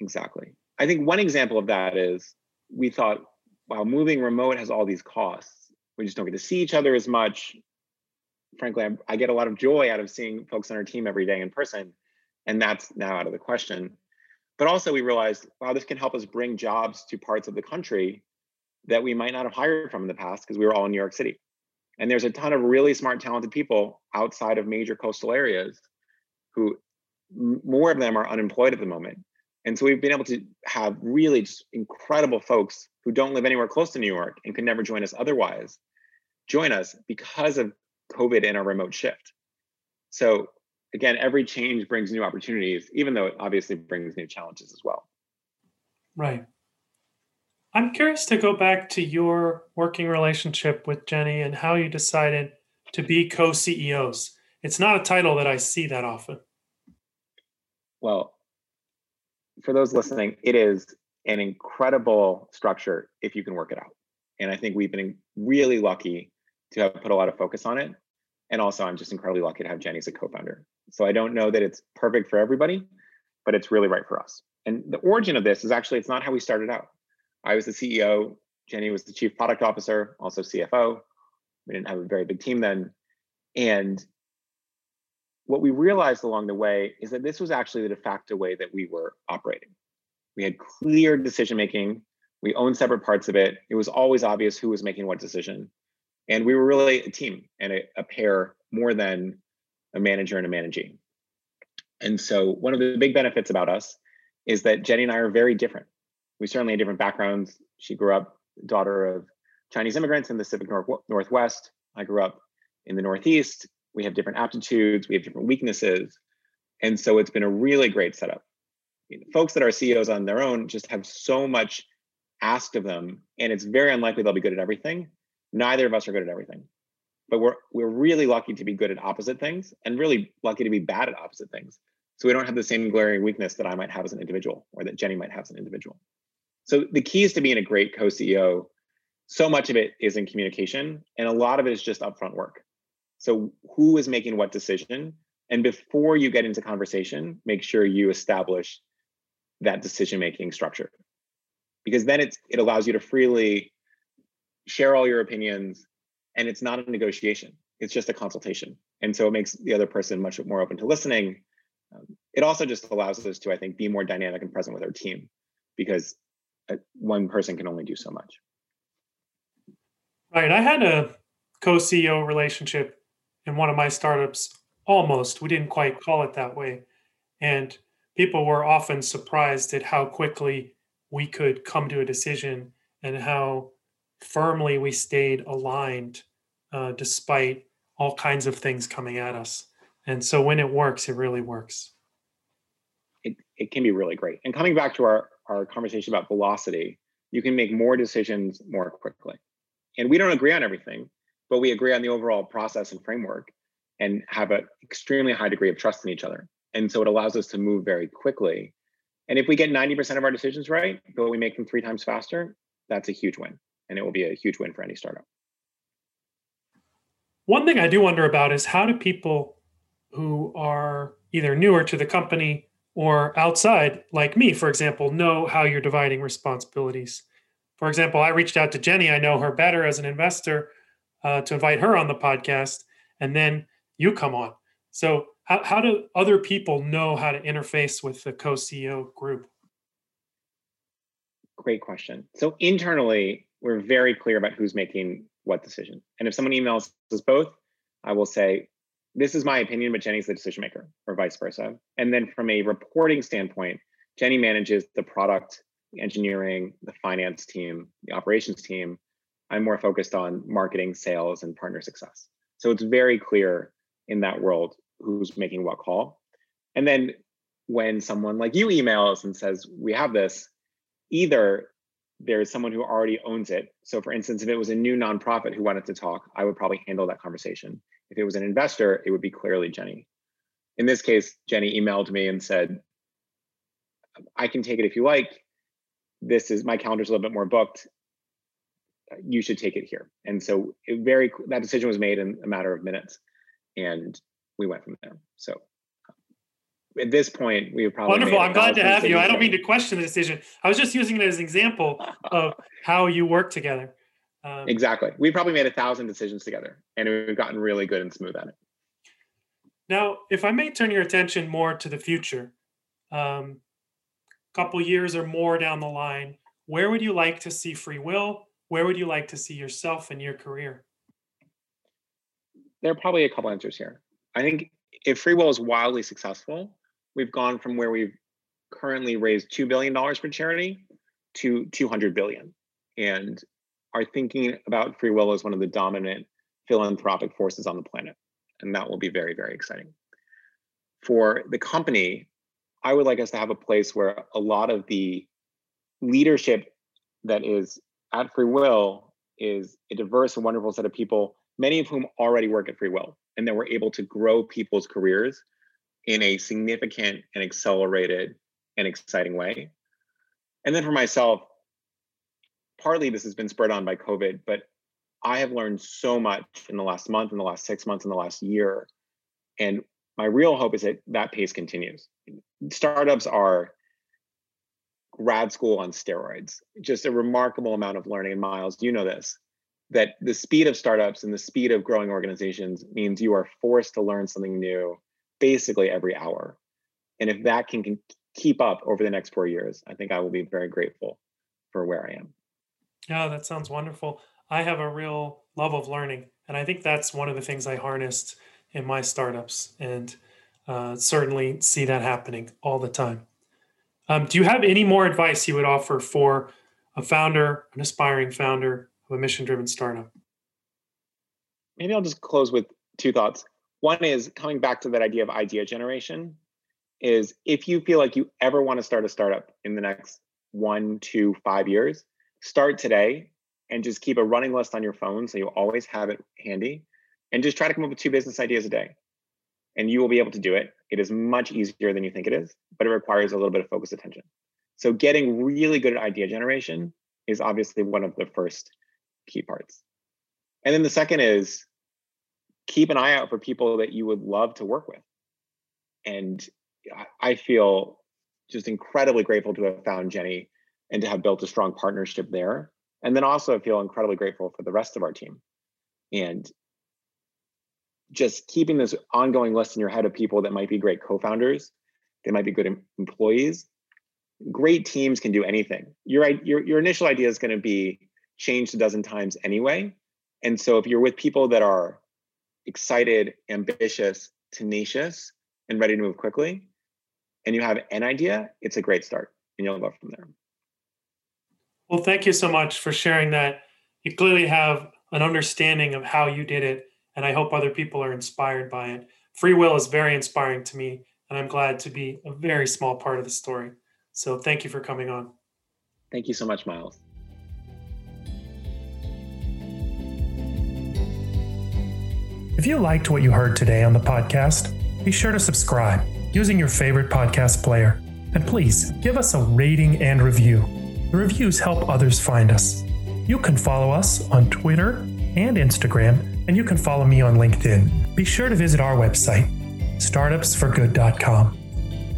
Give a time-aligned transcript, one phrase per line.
[0.00, 0.54] Exactly.
[0.78, 2.34] I think one example of that is
[2.74, 3.22] we thought,
[3.68, 5.63] wow, moving remote has all these costs.
[5.96, 7.56] We just don't get to see each other as much.
[8.58, 11.06] Frankly, I, I get a lot of joy out of seeing folks on our team
[11.06, 11.92] every day in person,
[12.46, 13.96] and that's now out of the question.
[14.58, 17.62] But also, we realized, wow, this can help us bring jobs to parts of the
[17.62, 18.22] country
[18.86, 20.92] that we might not have hired from in the past because we were all in
[20.92, 21.40] New York City.
[21.98, 25.80] And there's a ton of really smart, talented people outside of major coastal areas
[26.54, 26.78] who
[27.36, 29.18] more of them are unemployed at the moment.
[29.64, 33.68] And so we've been able to have really just incredible folks who don't live anywhere
[33.68, 35.78] close to New York and could never join us otherwise
[36.46, 37.72] join us because of
[38.12, 39.32] COVID and our remote shift.
[40.10, 40.48] So
[40.94, 45.08] again, every change brings new opportunities, even though it obviously brings new challenges as well.
[46.16, 46.44] Right.
[47.72, 52.52] I'm curious to go back to your working relationship with Jenny and how you decided
[52.92, 54.32] to be co CEOs.
[54.62, 56.38] It's not a title that I see that often.
[58.00, 58.34] Well,
[59.62, 60.86] for those listening, it is
[61.26, 63.94] an incredible structure if you can work it out.
[64.40, 66.32] And I think we've been really lucky
[66.72, 67.92] to have put a lot of focus on it.
[68.50, 70.64] And also, I'm just incredibly lucky to have Jenny as a co founder.
[70.90, 72.86] So I don't know that it's perfect for everybody,
[73.44, 74.42] but it's really right for us.
[74.66, 76.88] And the origin of this is actually, it's not how we started out.
[77.44, 78.36] I was the CEO.
[78.68, 81.00] Jenny was the chief product officer, also CFO.
[81.66, 82.90] We didn't have a very big team then.
[83.56, 84.04] And
[85.46, 88.54] what we realized along the way is that this was actually the de facto way
[88.54, 89.70] that we were operating.
[90.36, 92.02] We had clear decision making.
[92.42, 93.58] We owned separate parts of it.
[93.70, 95.70] It was always obvious who was making what decision.
[96.28, 99.38] And we were really a team and a, a pair more than
[99.94, 100.98] a manager and a managing.
[102.00, 103.96] And so, one of the big benefits about us
[104.46, 105.86] is that Jenny and I are very different
[106.40, 107.56] we certainly had different backgrounds.
[107.78, 109.26] She grew up daughter of
[109.72, 111.70] Chinese immigrants in the Pacific North- Northwest.
[111.96, 112.40] I grew up
[112.86, 113.66] in the Northeast.
[113.94, 116.18] We have different aptitudes, we have different weaknesses.
[116.82, 118.42] And so it's been a really great setup.
[119.32, 121.86] folks that are CEOs on their own just have so much
[122.42, 125.08] asked of them, and it's very unlikely they'll be good at everything.
[125.52, 126.64] Neither of us are good at everything.
[127.28, 130.70] But we're we're really lucky to be good at opposite things and really lucky to
[130.70, 131.78] be bad at opposite things.
[132.16, 134.66] So we don't have the same glaring weakness that I might have as an individual
[134.72, 135.98] or that Jenny might have as an individual.
[136.64, 138.66] So the key is to being a great co-CEO,
[139.26, 142.34] so much of it is in communication, and a lot of it is just upfront
[142.34, 142.63] work.
[143.24, 145.14] So who is making what decision?
[145.48, 148.82] And before you get into conversation, make sure you establish
[149.62, 150.90] that decision-making structure.
[151.86, 153.72] Because then it's it allows you to freely
[154.66, 155.86] share all your opinions
[156.36, 157.54] and it's not a negotiation.
[157.80, 158.76] It's just a consultation.
[159.00, 161.40] And so it makes the other person much more open to listening.
[161.94, 164.84] Um, it also just allows us to, I think, be more dynamic and present with
[164.84, 165.30] our team
[165.78, 166.14] because
[166.92, 168.34] one person can only do so much.
[170.34, 170.50] Right.
[170.50, 171.14] I had a
[171.62, 173.00] co CEO relationship
[173.46, 175.42] in one of my startups almost.
[175.42, 176.82] We didn't quite call it that way.
[177.40, 177.76] And
[178.16, 180.74] people were often surprised at how quickly
[181.10, 183.70] we could come to a decision and how
[184.20, 186.22] firmly we stayed aligned
[186.72, 187.64] uh, despite
[187.98, 189.66] all kinds of things coming at us.
[190.06, 191.92] And so when it works, it really works.
[193.22, 194.40] It, it can be really great.
[194.44, 196.98] And coming back to our our conversation about velocity,
[197.30, 199.34] you can make more decisions more quickly.
[199.98, 201.10] And we don't agree on everything,
[201.54, 203.52] but we agree on the overall process and framework
[204.00, 206.48] and have an extremely high degree of trust in each other.
[206.74, 208.74] And so it allows us to move very quickly.
[209.28, 212.02] And if we get 90% of our decisions right, but we make them three times
[212.02, 212.56] faster,
[212.88, 213.56] that's a huge win.
[213.88, 215.24] And it will be a huge win for any startup.
[217.46, 219.58] One thing I do wonder about is how do people
[220.10, 225.62] who are either newer to the company or outside, like me, for example, know how
[225.62, 227.22] you're dividing responsibilities.
[227.76, 229.08] For example, I reached out to Jenny.
[229.08, 230.70] I know her better as an investor
[231.24, 232.84] uh, to invite her on the podcast,
[233.20, 233.66] and then
[233.98, 234.52] you come on.
[234.90, 239.46] So, how, how do other people know how to interface with the co CEO group?
[241.56, 242.28] Great question.
[242.36, 246.02] So, internally, we're very clear about who's making what decision.
[246.18, 247.54] And if someone emails us both,
[248.04, 248.68] I will say,
[249.14, 251.74] this is my opinion, but Jenny's the decision maker, or vice versa.
[251.96, 253.80] And then from a reporting standpoint,
[254.18, 255.62] Jenny manages the product,
[255.98, 258.98] engineering, the finance team, the operations team.
[259.50, 262.28] I'm more focused on marketing, sales, and partner success.
[262.58, 263.72] So it's very clear
[264.08, 266.20] in that world who's making what call.
[266.74, 267.12] And then
[267.66, 270.48] when someone like you emails and says, We have this,
[271.10, 271.68] either
[272.20, 273.68] there's someone who already owns it.
[273.82, 276.56] So, for instance, if it was a new nonprofit who wanted to talk, I would
[276.56, 277.80] probably handle that conversation.
[278.10, 280.06] If it was an investor, it would be clearly Jenny.
[280.78, 282.80] In this case, Jenny emailed me and said,
[284.36, 285.30] I can take it if you like.
[286.22, 287.86] this is my calendar's a little bit more booked.
[289.22, 290.10] You should take it here.
[290.24, 293.18] And so it very that decision was made in a matter of minutes,
[293.76, 294.18] and
[294.58, 295.18] we went from there.
[295.36, 295.60] So
[297.00, 298.38] at this point, we have probably wonderful.
[298.38, 299.18] I'm glad to have you.
[299.18, 300.40] I don't mean to question the decision.
[300.62, 303.94] I was just using it as an example of how you work together.
[304.44, 305.10] Um, exactly.
[305.18, 308.48] We probably made a thousand decisions together, and we've gotten really good and smooth at
[308.48, 308.54] it.
[309.88, 312.52] Now, if I may turn your attention more to the future,
[313.12, 313.60] um,
[314.54, 316.36] a couple years or more down the line,
[316.66, 318.40] where would you like to see FreeWill?
[318.68, 320.84] Where would you like to see yourself in your career?
[322.82, 324.00] There are probably a couple answers here.
[324.34, 324.70] I think
[325.06, 326.76] if FreeWill is wildly successful,
[327.14, 328.14] we've gone from where we've
[328.70, 330.84] currently raised $2 billion for charity
[331.34, 332.54] to 200 billion.
[332.96, 333.42] And
[333.94, 336.26] are thinking about FreeWill as one of the dominant
[336.66, 338.16] philanthropic forces on the planet.
[338.60, 339.94] And that will be very, very exciting.
[341.02, 342.28] For the company,
[342.82, 345.26] I would like us to have a place where a lot of the
[346.02, 346.74] leadership
[347.24, 347.78] that is
[348.14, 349.02] at FreeWill
[349.38, 353.14] is a diverse and wonderful set of people, many of whom already work at FreeWill,
[353.36, 355.42] and that we're able to grow people's careers
[356.06, 358.36] in a significant and accelerated
[358.76, 359.70] and exciting way.
[360.64, 361.42] And then for myself,
[362.80, 364.62] partly this has been spurred on by COVID, but
[365.24, 368.10] I have learned so much in the last month, in the last six months, in
[368.10, 368.86] the last year.
[369.58, 369.82] And
[370.16, 372.08] my real hope is that that pace continues
[372.70, 373.73] startups are
[375.16, 378.32] grad school on steroids just a remarkable amount of learning.
[378.32, 379.38] And miles you know this
[379.90, 383.94] that the speed of startups and the speed of growing organizations means you are forced
[383.94, 384.98] to learn something new
[385.40, 386.56] basically every hour.
[387.20, 387.98] And if that can, can
[388.34, 391.18] keep up over the next four years i think i will be very grateful
[391.70, 392.34] for where i am.
[393.08, 394.20] Yeah that sounds wonderful.
[394.50, 397.66] I have a real love of learning and i think that's one of the things
[397.66, 398.36] i harnessed
[398.72, 400.16] in my startups and
[400.66, 403.26] uh, certainly see that happening all the time.
[404.08, 406.50] Um, do you have any more advice you would offer for
[406.96, 410.10] a founder, an aspiring founder of a mission driven startup?
[411.78, 412.66] Maybe I'll just close with
[412.98, 413.44] two thoughts.
[413.80, 416.36] One is coming back to that idea of idea generation
[417.00, 420.20] is if you feel like you ever want to start a startup in the next
[420.52, 422.04] one, two, five years,
[422.40, 423.30] start today
[423.70, 426.84] and just keep a running list on your phone so you always have it handy
[427.32, 428.94] and just try to come up with two business ideas a day
[429.76, 430.70] and you will be able to do it.
[430.90, 433.62] It is much easier than you think it is, but it requires a little bit
[433.62, 434.22] of focused attention.
[434.76, 436.92] So getting really good at idea generation
[437.26, 438.70] is obviously one of the first
[439.26, 439.82] key parts.
[440.64, 441.64] And then the second is
[442.66, 445.02] keep an eye out for people that you would love to work with.
[446.06, 446.44] And
[447.20, 447.98] I feel
[448.50, 450.48] just incredibly grateful to have found Jenny
[450.90, 452.70] and to have built a strong partnership there.
[453.02, 455.40] And then also feel incredibly grateful for the rest of our team.
[456.12, 456.50] And
[458.12, 461.72] just keeping this ongoing list in your head of people that might be great co-founders,
[462.24, 463.66] they might be good employees.
[464.50, 465.86] Great teams can do anything.
[466.04, 468.00] Your your your initial idea is going to be
[468.36, 469.94] changed a dozen times anyway.
[470.42, 472.00] And so if you're with people that are
[472.66, 475.32] excited, ambitious, tenacious,
[475.68, 476.62] and ready to move quickly,
[477.46, 480.28] and you have an idea, it's a great start, and you'll go from there.
[481.88, 483.62] Well, thank you so much for sharing that.
[484.02, 488.02] You clearly have an understanding of how you did it and I hope other people
[488.02, 489.08] are inspired by it.
[489.40, 493.18] FreeWill is very inspiring to me, and I'm glad to be a very small part
[493.18, 493.72] of the story.
[494.12, 495.30] So thank you for coming on.
[496.12, 497.00] Thank you so much, Miles.
[502.56, 504.72] If you liked what you heard today on the podcast,
[505.04, 508.00] be sure to subscribe using your favorite podcast player.
[508.34, 510.64] And please give us a rating and review.
[511.10, 512.82] The reviews help others find us.
[513.26, 514.98] You can follow us on Twitter
[515.36, 518.14] and Instagram and you can follow me on LinkedIn.
[518.14, 519.48] Be sure to visit our website,
[519.96, 521.58] startupsforgood.com.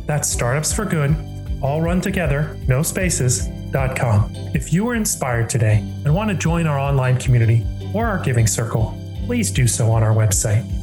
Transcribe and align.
That's 0.06 0.28
Startups 0.28 0.72
for 0.72 0.84
Good, 0.84 1.16
all 1.62 1.82
run 1.82 2.00
together, 2.00 2.56
no 2.68 2.82
spaces.com. 2.82 4.32
If 4.54 4.72
you 4.72 4.84
were 4.84 4.94
inspired 4.94 5.50
today 5.50 5.78
and 6.04 6.14
want 6.14 6.30
to 6.30 6.36
join 6.36 6.66
our 6.66 6.78
online 6.78 7.18
community 7.18 7.66
or 7.94 8.06
our 8.06 8.22
giving 8.22 8.46
circle, 8.46 8.96
please 9.26 9.50
do 9.50 9.66
so 9.66 9.90
on 9.90 10.02
our 10.02 10.14
website. 10.14 10.75